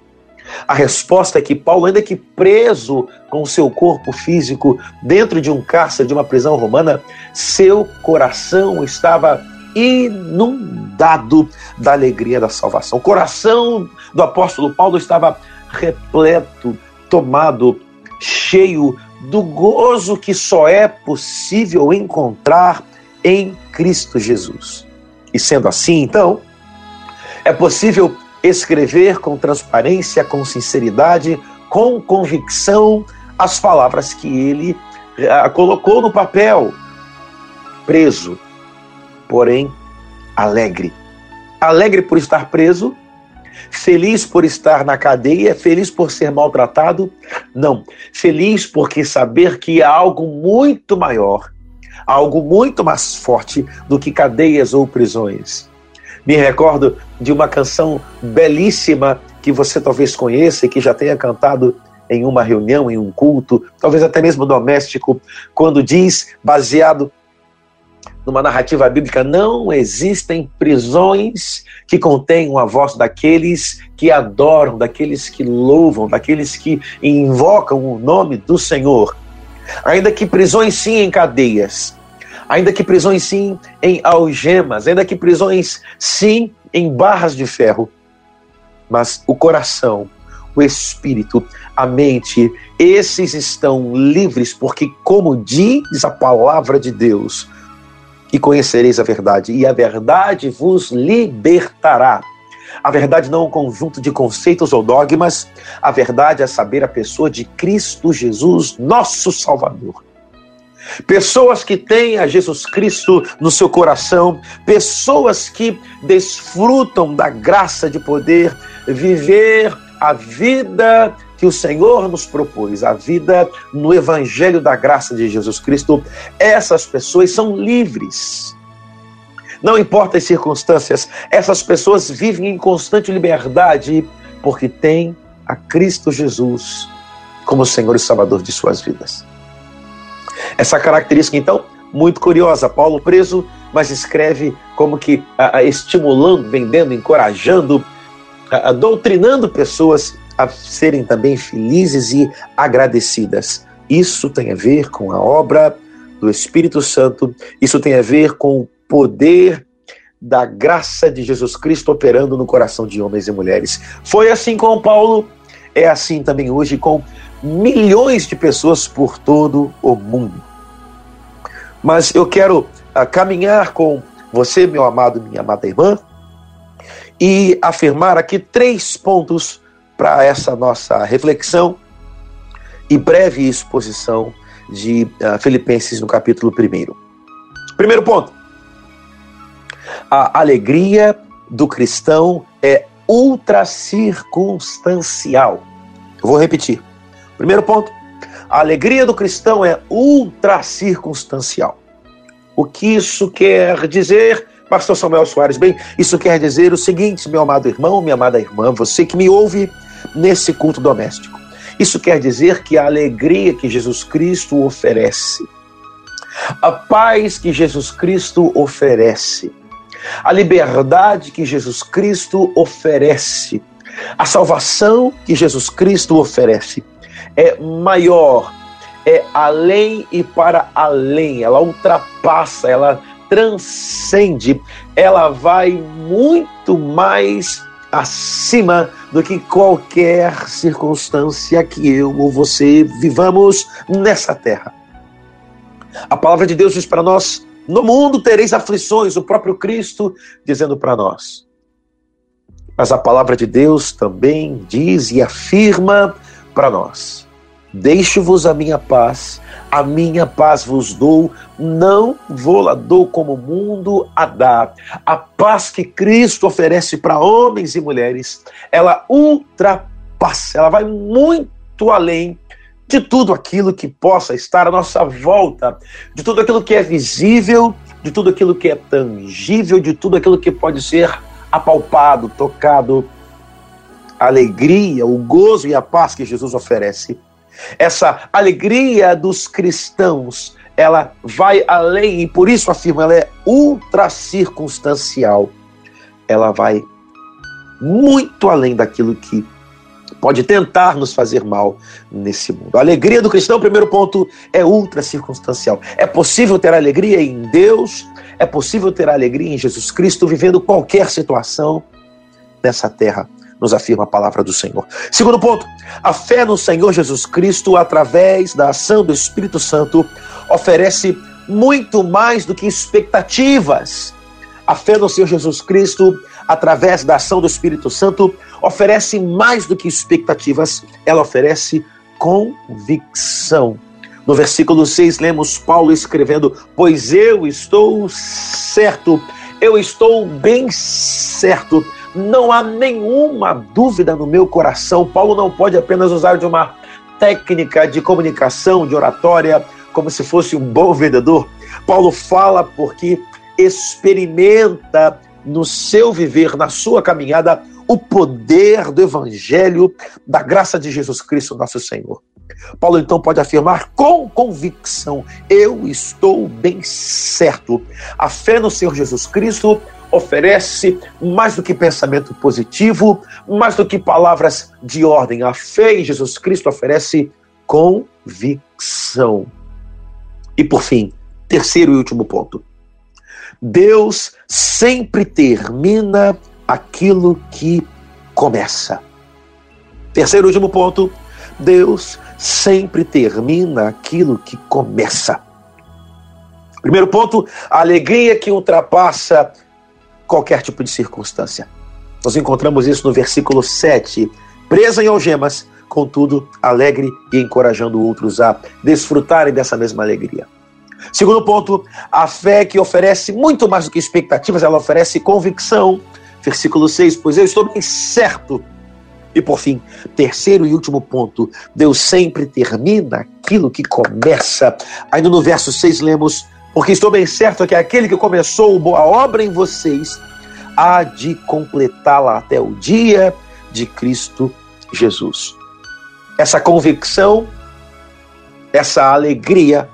A 0.68 0.74
resposta 0.74 1.40
é 1.40 1.42
que 1.42 1.56
Paulo, 1.56 1.86
ainda 1.86 2.02
que 2.02 2.16
preso 2.16 3.08
com 3.30 3.42
o 3.42 3.48
seu 3.48 3.70
corpo 3.70 4.12
físico 4.12 4.80
dentro 5.02 5.42
de 5.42 5.52
um 5.52 5.62
cárcere 5.62 6.08
de 6.08 6.14
uma 6.14 6.24
prisão 6.24 6.56
romana, 6.56 7.02
seu 7.34 7.86
coração 8.02 8.84
estava 8.84 9.44
inundado 9.76 11.48
da 11.78 11.94
alegria 11.94 12.40
da 12.40 12.50
salvação. 12.50 12.98
O 12.98 13.02
coração 13.02 13.90
do 14.14 14.24
apóstolo 14.24 14.74
Paulo 14.74 14.98
estava 14.98 15.40
repleto, 15.70 16.78
tomado, 17.10 17.80
cheio 18.20 18.98
do 19.30 19.42
gozo 19.42 20.18
que 20.18 20.34
só 20.34 20.68
é 20.68 20.88
possível 20.88 21.94
encontrar 21.94 22.84
em 23.24 23.56
Cristo 23.72 24.20
Jesus. 24.20 24.86
E 25.34 25.40
sendo 25.40 25.68
assim, 25.68 26.02
então, 26.02 26.42
é 27.44 27.54
possível 27.54 28.16
escrever 28.44 29.20
com 29.20 29.38
transparência, 29.38 30.24
com 30.24 30.44
sinceridade, 30.46 31.40
com 31.70 32.02
convicção 32.02 33.06
as 33.38 33.60
palavras 33.60 34.14
que 34.14 34.28
ele 34.28 34.72
uh, 34.72 35.50
colocou 35.52 36.02
no 36.02 36.12
papel, 36.12 36.74
preso, 37.86 38.40
porém 39.28 39.72
alegre. 40.36 40.92
Alegre 41.62 42.02
por 42.02 42.18
estar 42.18 42.50
preso, 42.50 42.96
feliz 43.70 44.26
por 44.26 44.46
estar 44.46 44.84
na 44.86 44.98
cadeia, 44.98 45.54
feliz 45.56 45.90
por 45.90 46.12
ser 46.12 46.32
maltratado? 46.32 47.12
Não. 47.54 47.84
Feliz 48.14 48.66
porque 48.66 49.04
saber 49.04 49.60
que 49.60 49.82
há 49.82 49.90
algo 49.90 50.28
muito 50.28 50.98
maior, 50.98 51.52
algo 52.06 52.42
muito 52.42 52.84
mais 52.84 53.16
forte 53.16 53.66
do 53.88 54.00
que 54.00 54.12
cadeias 54.12 54.74
ou 54.74 54.88
prisões. 54.88 55.70
Me 56.28 56.36
recordo 56.36 56.98
de 57.22 57.32
uma 57.32 57.48
canção 57.48 58.02
belíssima 58.22 59.22
que 59.42 59.50
você 59.50 59.80
talvez 59.80 60.14
conheça 60.14 60.66
e 60.66 60.70
que 60.70 60.82
já 60.82 60.94
tenha 60.94 61.16
cantado 61.16 61.78
em 62.10 62.26
uma 62.26 62.44
reunião, 62.44 62.92
em 62.92 62.98
um 62.98 63.14
culto, 63.14 63.64
talvez 63.80 64.04
até 64.04 64.22
mesmo 64.22 64.46
doméstico, 64.46 65.22
quando 65.56 65.82
diz, 65.82 66.36
baseado 66.44 67.10
numa 68.26 68.42
narrativa 68.42 68.90
bíblica, 68.90 69.24
não 69.24 69.72
existem 69.72 70.50
prisões 70.60 71.64
que 71.88 71.98
contenham 71.98 72.58
a 72.58 72.66
voz 72.66 72.96
daqueles 72.96 73.82
que 73.96 74.12
adoram, 74.12 74.78
daqueles 74.78 75.30
que 75.30 75.44
louvam, 75.44 76.10
daqueles 76.10 76.58
que 76.58 76.82
invocam 77.02 77.86
o 77.86 77.98
nome 77.98 78.36
do 78.36 78.58
Senhor. 78.58 79.16
Ainda 79.86 80.12
que 80.12 80.26
prisões 80.26 80.76
sim 80.76 80.98
em 80.98 81.10
cadeias, 81.10 81.97
ainda 82.48 82.72
que 82.72 82.84
prisões 82.84 83.24
sim 83.24 83.60
em 83.82 84.00
algemas, 84.04 84.88
ainda 84.88 85.06
que 85.06 85.16
prisões 85.16 85.82
sim 86.00 86.52
em 86.74 86.94
barras 86.94 87.36
de 87.36 87.46
ferro, 87.46 87.90
mas 88.90 89.24
o 89.28 89.36
coração, 89.36 90.10
o 90.56 90.62
espírito, 90.62 91.46
a 91.76 91.86
mente, 91.86 92.52
esses 92.80 93.34
estão 93.34 93.96
livres, 93.96 94.54
porque, 94.54 94.88
como 95.04 95.36
diz 95.36 96.04
a 96.04 96.10
palavra 96.10 96.80
de 96.80 96.92
Deus, 96.92 97.48
e 98.32 98.40
conhecereis 98.40 99.00
a 99.00 99.04
verdade, 99.04 99.52
e 99.54 99.66
a 99.66 99.72
verdade 99.72 100.50
vos 100.50 100.92
libertará. 100.92 102.22
A 102.84 102.92
verdade 102.92 103.30
não 103.30 103.44
é 103.44 103.48
um 103.48 103.50
conjunto 103.50 104.02
de 104.02 104.12
conceitos 104.12 104.74
ou 104.74 104.84
dogmas, 104.84 105.48
a 105.82 105.92
verdade 105.92 106.44
é 106.44 106.48
saber 106.48 106.84
a 106.84 106.88
pessoa 106.88 107.30
de 107.30 107.46
Cristo 107.46 108.12
Jesus, 108.12 108.78
nosso 108.78 109.32
Salvador. 109.32 110.07
Pessoas 111.06 111.64
que 111.64 111.78
têm 111.78 112.18
a 112.18 112.28
Jesus 112.28 112.66
Cristo 112.66 113.24
no 113.40 113.52
seu 113.52 113.70
coração, 113.70 114.42
pessoas 114.66 115.50
que 115.50 115.80
desfrutam 116.04 117.14
da 117.14 117.30
graça 117.30 117.90
de 117.90 118.00
poder 118.00 118.56
viver 118.88 119.76
a 120.00 120.14
vida 120.14 121.16
que 121.38 121.46
o 121.46 121.52
Senhor 121.52 122.10
nos 122.10 122.26
propôs, 122.26 122.84
a 122.84 122.94
vida 122.94 123.48
no 123.74 123.94
Evangelho 123.94 124.60
da 124.60 124.76
graça 124.76 125.16
de 125.16 125.30
Jesus 125.30 125.60
Cristo, 125.60 126.04
essas 126.40 126.86
pessoas 126.86 127.32
são 127.32 127.56
livres. 127.56 128.56
Não 129.62 129.78
importa 129.78 130.18
as 130.18 130.24
circunstâncias, 130.24 131.08
essas 131.32 131.64
pessoas 131.64 132.10
vivem 132.10 132.50
em 132.50 132.58
constante 132.58 133.12
liberdade 133.12 134.08
porque 134.42 134.70
têm 134.70 135.16
a 135.46 135.56
Cristo 135.56 136.12
Jesus 136.12 136.88
como 137.46 137.66
Senhor 137.66 137.96
e 137.96 138.00
Salvador 138.00 138.42
de 138.42 138.52
suas 138.52 138.82
vidas. 138.82 139.26
Essa 140.58 140.80
característica, 140.80 141.38
então, 141.38 141.66
muito 141.94 142.20
curiosa. 142.20 142.70
Paulo 142.70 143.00
preso, 143.00 143.46
mas 143.74 143.90
escreve 143.90 144.56
como 144.76 144.98
que 144.98 145.24
estimulando, 145.64 146.50
vendendo, 146.50 146.94
encorajando, 146.94 147.84
doutrinando 148.80 149.50
pessoas 149.50 150.18
a 150.38 150.48
serem 150.48 151.04
também 151.04 151.36
felizes 151.36 152.12
e 152.12 152.30
agradecidas. 152.56 153.66
Isso 153.90 154.30
tem 154.30 154.52
a 154.52 154.56
ver 154.56 154.90
com 154.90 155.12
a 155.12 155.20
obra 155.20 155.76
do 156.20 156.30
Espírito 156.30 156.82
Santo, 156.82 157.34
isso 157.62 157.80
tem 157.80 157.96
a 157.96 158.02
ver 158.02 158.38
com 158.38 158.62
o 158.62 158.70
poder 158.88 159.66
da 160.20 160.46
graça 160.46 161.12
de 161.12 161.24
Jesus 161.24 161.56
Cristo 161.56 161.92
operando 161.92 162.38
no 162.38 162.46
coração 162.46 162.88
de 162.88 163.02
homens 163.02 163.28
e 163.28 163.32
mulheres. 163.32 163.80
Foi 164.04 164.32
assim 164.32 164.58
com 164.58 164.82
Paulo, 164.82 165.28
é 165.74 165.88
assim 165.88 166.24
também 166.24 166.50
hoje 166.50 166.78
com 166.78 167.04
milhões 167.42 168.28
de 168.28 168.36
pessoas 168.36 168.88
por 168.88 169.18
todo 169.18 169.74
o 169.82 169.96
mundo. 169.96 170.42
Mas 171.84 172.14
eu 172.14 172.26
quero 172.26 172.60
uh, 172.60 173.06
caminhar 173.10 173.74
com 173.74 174.02
você, 174.32 174.68
meu 174.68 174.84
amado, 174.84 175.22
minha 175.22 175.42
amada 175.42 175.68
irmã, 175.68 175.98
e 177.20 177.58
afirmar 177.62 178.18
aqui 178.18 178.40
três 178.40 178.98
pontos 178.98 179.62
para 179.96 180.24
essa 180.24 180.56
nossa 180.56 181.04
reflexão 181.04 181.78
e 182.90 182.98
breve 182.98 183.48
exposição 183.48 184.34
de 184.70 185.04
uh, 185.22 185.38
Filipenses 185.40 186.02
no 186.02 186.08
capítulo 186.08 186.52
1. 186.52 186.56
Primeiro 187.76 188.04
ponto: 188.04 188.32
a 190.10 190.40
alegria 190.40 191.18
do 191.50 191.68
cristão 191.68 192.46
é 192.62 192.86
ultra 193.08 193.66
circunstancial. 193.66 195.64
Eu 196.22 196.28
vou 196.30 196.38
repetir. 196.38 196.82
Primeiro 197.38 197.64
ponto: 197.64 197.92
a 198.50 198.60
alegria 198.60 199.06
do 199.06 199.14
cristão 199.14 199.64
é 199.64 199.80
ultra 199.90 200.64
circunstancial. 200.64 201.80
O 202.56 202.66
que 202.66 202.96
isso 202.96 203.30
quer 203.30 203.88
dizer? 203.88 204.48
Pastor 204.70 204.98
Samuel 204.98 205.26
Soares, 205.26 205.58
bem, 205.58 205.78
isso 205.98 206.20
quer 206.20 206.40
dizer 206.40 206.74
o 206.74 206.78
seguinte, 206.78 207.30
meu 207.30 207.42
amado 207.42 207.70
irmão, 207.70 208.02
minha 208.02 208.16
amada 208.16 208.40
irmã, 208.40 208.74
você 208.74 209.06
que 209.06 209.16
me 209.16 209.30
ouve 209.30 209.72
nesse 210.14 210.52
culto 210.52 210.82
doméstico. 210.82 211.40
Isso 211.80 212.00
quer 212.00 212.20
dizer 212.20 212.64
que 212.64 212.78
a 212.78 212.86
alegria 212.86 213.54
que 213.54 213.70
Jesus 213.70 214.04
Cristo 214.04 214.62
oferece, 214.62 215.48
a 216.62 216.72
paz 216.72 217.38
que 217.38 217.54
Jesus 217.54 217.92
Cristo 217.92 218.52
oferece, 218.56 219.52
a 220.24 220.34
liberdade 220.34 221.32
que 221.32 221.46
Jesus 221.46 221.82
Cristo 221.84 222.52
oferece, 222.56 223.62
a 224.18 224.26
salvação 224.26 225.14
que 225.26 225.36
Jesus 225.36 225.70
Cristo 225.70 226.18
oferece 226.18 226.84
é 227.38 227.58
maior, 227.60 228.52
é 229.06 229.24
além 229.34 230.06
e 230.12 230.24
para 230.24 230.70
além, 230.76 231.44
ela 231.44 231.62
ultrapassa, 231.62 232.70
ela 232.70 233.02
transcende, 233.30 234.60
ela 234.96 235.30
vai 235.30 235.72
muito 235.72 236.78
mais 236.78 237.64
acima 237.92 238.90
do 239.12 239.24
que 239.24 239.40
qualquer 239.40 240.50
circunstância 240.50 241.64
que 241.64 241.88
eu 241.88 242.18
ou 242.18 242.32
você 242.32 242.84
vivamos 243.00 243.68
nessa 243.88 244.36
terra. 244.36 244.74
A 246.10 246.18
palavra 246.18 246.46
de 246.46 246.56
Deus 246.56 246.74
diz 246.74 246.86
para 246.86 247.04
nós: 247.04 247.46
no 247.68 247.84
mundo 247.84 248.22
tereis 248.22 248.54
aflições, 248.54 249.16
o 249.16 249.24
próprio 249.24 249.56
Cristo 249.56 250.16
dizendo 250.46 250.78
para 250.78 250.96
nós. 250.96 251.46
Mas 252.78 252.92
a 252.92 252.98
palavra 252.98 253.36
de 253.36 253.46
Deus 253.46 253.92
também 253.92 254.66
diz 254.68 255.12
e 255.12 255.22
afirma 255.22 256.16
para 256.54 256.70
nós: 256.70 257.27
Deixo-vos 257.80 258.48
a 258.48 258.56
minha 258.56 258.80
paz, 258.80 259.40
a 259.70 259.84
minha 259.84 260.26
paz 260.26 260.66
vos 260.66 260.96
dou, 260.96 261.32
não 261.60 262.18
vou-la 262.28 262.74
dou 262.74 263.06
como 263.06 263.36
o 263.36 263.38
mundo 263.38 264.10
a 264.16 264.26
dá. 264.26 264.74
A 265.06 265.16
paz 265.16 265.70
que 265.70 265.84
Cristo 265.84 266.48
oferece 266.48 266.98
para 266.98 267.20
homens 267.20 267.76
e 267.76 267.82
mulheres, 267.82 268.44
ela 268.72 269.06
ultrapassa, 269.08 270.58
ela 270.58 270.70
vai 270.70 270.86
muito 270.86 271.92
além 271.92 272.40
de 272.88 273.00
tudo 273.00 273.32
aquilo 273.32 273.72
que 273.72 273.88
possa 273.88 274.34
estar 274.34 274.68
à 274.68 274.72
nossa 274.72 275.06
volta, 275.06 275.78
de 276.16 276.24
tudo 276.24 276.42
aquilo 276.42 276.64
que 276.64 276.74
é 276.74 276.82
visível, 276.82 277.76
de 278.02 278.10
tudo 278.10 278.32
aquilo 278.32 278.56
que 278.56 278.70
é 278.70 278.76
tangível, 278.76 279.80
de 279.80 279.94
tudo 279.94 280.18
aquilo 280.18 280.40
que 280.40 280.52
pode 280.52 280.82
ser 280.82 281.16
apalpado, 281.52 282.28
tocado. 282.28 283.08
A 284.20 284.26
alegria, 284.26 285.06
o 285.06 285.16
gozo 285.20 285.68
e 285.68 285.76
a 285.76 285.82
paz 285.82 286.16
que 286.16 286.26
Jesus 286.26 286.56
oferece 286.56 287.20
essa 287.78 288.30
alegria 288.32 289.16
dos 289.16 289.48
cristãos, 289.48 290.56
ela 290.76 291.12
vai 291.24 291.64
além, 291.68 292.22
e 292.22 292.28
por 292.28 292.48
isso 292.48 292.70
afirmo, 292.70 293.02
ela 293.02 293.16
é 293.16 293.28
ultra 293.46 294.10
circunstancial. 294.10 295.50
Ela 296.28 296.52
vai 296.52 296.84
muito 297.82 298.50
além 298.50 298.76
daquilo 298.76 299.16
que 299.16 299.46
pode 300.20 300.44
tentar 300.44 300.96
nos 300.96 301.14
fazer 301.14 301.44
mal 301.44 301.78
nesse 302.12 302.52
mundo. 302.52 302.76
A 302.76 302.80
alegria 302.80 303.22
do 303.22 303.30
cristão, 303.30 303.60
primeiro 303.60 303.88
ponto, 303.88 304.28
é 304.52 304.64
ultra 304.64 305.02
circunstancial. 305.02 305.80
É 305.96 306.06
possível 306.06 306.58
ter 306.58 306.74
alegria 306.74 307.22
em 307.22 307.44
Deus, 307.52 308.06
é 308.40 308.46
possível 308.46 308.92
ter 308.92 309.10
alegria 309.10 309.54
em 309.54 309.58
Jesus 309.58 309.92
Cristo, 309.92 310.28
vivendo 310.28 310.60
qualquer 310.60 311.10
situação 311.10 311.84
nessa 312.64 312.90
terra 312.90 313.30
nos 313.60 313.74
afirma 313.74 314.04
a 314.04 314.08
palavra 314.08 314.44
do 314.44 314.54
Senhor. 314.54 314.86
Segundo 315.12 315.40
ponto, 315.40 315.66
a 316.04 316.14
fé 316.14 316.46
no 316.46 316.58
Senhor 316.58 316.94
Jesus 316.94 317.26
Cristo, 317.26 317.76
através 317.76 318.54
da 318.54 318.70
ação 318.70 319.04
do 319.04 319.14
Espírito 319.14 319.60
Santo, 319.60 320.06
oferece 320.50 321.18
muito 321.48 322.04
mais 322.04 322.46
do 322.46 322.54
que 322.54 322.68
expectativas. 322.68 324.14
A 324.66 324.76
fé 324.76 324.98
no 324.98 325.08
Senhor 325.10 325.28
Jesus 325.28 325.62
Cristo, 325.62 326.20
através 326.48 327.04
da 327.04 327.16
ação 327.16 327.40
do 327.40 327.48
Espírito 327.48 327.90
Santo, 327.90 328.34
oferece 328.62 329.20
mais 329.20 329.66
do 329.66 329.76
que 329.76 329.88
expectativas, 329.88 330.84
ela 331.06 331.22
oferece 331.22 331.86
convicção. 332.20 333.80
No 334.26 334.36
versículo 334.36 334.86
6, 334.86 335.20
lemos 335.20 335.58
Paulo 335.58 335.92
escrevendo: 335.94 336.54
Pois 336.76 337.14
eu 337.14 337.48
estou 337.48 338.10
certo, 338.10 339.22
eu 339.62 339.78
estou 339.78 340.26
bem 340.26 340.70
certo 340.70 341.86
não 342.18 342.52
há 342.52 342.64
nenhuma 342.64 343.54
dúvida 343.54 344.16
no 344.16 344.26
meu 344.26 344.48
coração. 344.48 345.06
Paulo 345.06 345.36
não 345.36 345.50
pode 345.50 345.78
apenas 345.78 346.12
usar 346.12 346.38
de 346.38 346.46
uma 346.46 346.76
técnica 347.20 347.88
de 347.88 348.02
comunicação, 348.02 348.88
de 348.88 348.96
oratória, 348.96 349.64
como 349.94 350.10
se 350.10 350.24
fosse 350.24 350.56
um 350.56 350.60
bom 350.60 350.94
vendedor. 350.94 351.48
Paulo 351.86 352.12
fala 352.12 352.64
porque 352.64 353.20
experimenta 353.58 355.20
no 355.46 355.64
seu 355.64 356.12
viver, 356.12 356.56
na 356.56 356.70
sua 356.70 357.02
caminhada, 357.02 357.64
o 357.88 357.98
poder 357.98 358.92
do 358.92 359.02
Evangelho, 359.02 359.94
da 360.28 360.44
graça 360.44 360.78
de 360.78 360.92
Jesus 360.92 361.22
Cristo, 361.22 361.56
nosso 361.56 361.80
Senhor. 361.80 362.22
Paulo 362.80 363.00
então 363.00 363.22
pode 363.22 363.40
afirmar 363.40 363.92
com 363.96 364.30
convicção: 364.30 365.24
eu 365.50 365.88
estou 365.88 366.48
bem 366.48 366.82
certo. 366.84 367.82
A 368.18 368.30
fé 368.30 368.60
no 368.60 368.70
Senhor 368.70 368.94
Jesus 368.94 369.26
Cristo 369.26 369.82
oferece 370.12 371.00
mais 371.22 371.56
do 371.56 371.64
que 371.64 371.74
pensamento 371.74 372.34
positivo, 372.36 373.22
mais 373.48 373.76
do 373.76 373.86
que 373.86 374.00
palavras 374.00 374.72
de 374.82 375.04
ordem. 375.04 375.44
A 375.44 375.54
fé 375.54 376.00
em 376.00 376.04
Jesus 376.04 376.38
Cristo 376.38 376.70
oferece 376.70 377.32
convicção. 377.66 379.46
E 380.58 380.64
por 380.64 380.82
fim, 380.82 381.14
terceiro 381.48 381.94
e 381.94 381.98
último 381.98 382.26
ponto. 382.26 382.64
Deus 383.62 384.34
sempre 384.48 385.26
termina 385.26 386.38
aquilo 386.68 387.42
que 387.52 387.86
começa. 388.34 389.02
Terceiro 390.14 390.48
e 390.48 390.50
último 390.50 390.70
ponto. 390.70 391.12
Deus 391.60 392.20
sempre 392.38 393.04
termina 393.04 393.88
aquilo 393.88 394.38
que 394.38 394.56
começa. 394.70 395.42
Primeiro 396.82 397.08
ponto, 397.08 397.48
a 397.70 397.80
alegria 397.80 398.38
que 398.38 398.52
ultrapassa 398.52 399.52
qualquer 400.28 400.62
tipo 400.62 400.84
de 400.84 400.90
circunstância. 400.90 401.68
Nós 402.24 402.36
encontramos 402.36 402.88
isso 402.88 403.08
no 403.08 403.14
versículo 403.14 403.64
7. 403.64 404.30
Presa 404.68 405.04
em 405.04 405.08
algemas, 405.08 405.68
contudo, 405.88 406.48
alegre 406.62 407.10
e 407.32 407.38
encorajando 407.38 408.02
outros 408.02 408.42
a 408.42 408.60
desfrutarem 408.84 409.54
dessa 409.54 409.78
mesma 409.78 410.04
alegria. 410.04 410.48
Segundo 411.14 411.46
ponto, 411.46 411.86
a 412.12 412.28
fé 412.28 412.66
que 412.66 412.80
oferece 412.80 413.32
muito 413.32 413.68
mais 413.70 413.86
do 413.86 413.92
que 413.92 414.00
expectativas, 414.00 414.64
ela 414.64 414.78
oferece 414.78 415.20
convicção. 415.20 416.02
Versículo 416.42 416.88
6, 416.88 417.18
pois 417.18 417.38
eu 417.38 417.46
estou 417.46 417.72
bem 417.72 417.82
certo. 417.82 418.64
E 419.34 419.42
por 419.42 419.60
fim, 419.60 419.82
terceiro 420.16 420.66
e 420.66 420.74
último 420.74 421.00
ponto, 421.00 421.50
Deus 421.76 422.00
sempre 422.00 422.46
termina 422.46 423.18
aquilo 423.18 423.70
que 423.70 423.84
começa. 423.84 424.76
Ainda 425.12 425.30
no 425.30 425.42
verso 425.42 425.72
6 425.72 426.02
lemos, 426.02 426.46
porque 426.78 426.92
estou 426.92 427.10
bem 427.10 427.26
certo 427.26 427.66
que 427.66 427.74
aquele 427.74 428.08
que 428.08 428.16
começou 428.16 428.78
boa 428.78 429.00
obra 429.00 429.44
em 429.44 429.52
vocês 429.52 430.22
há 430.78 431.02
de 431.04 431.34
completá-la 431.34 432.38
até 432.38 432.62
o 432.62 432.76
dia 432.76 433.34
de 433.72 433.88
Cristo 433.88 434.54
Jesus. 434.94 435.56
Essa 436.38 436.62
convicção, 436.62 437.48
essa 438.72 439.12
alegria 439.12 439.90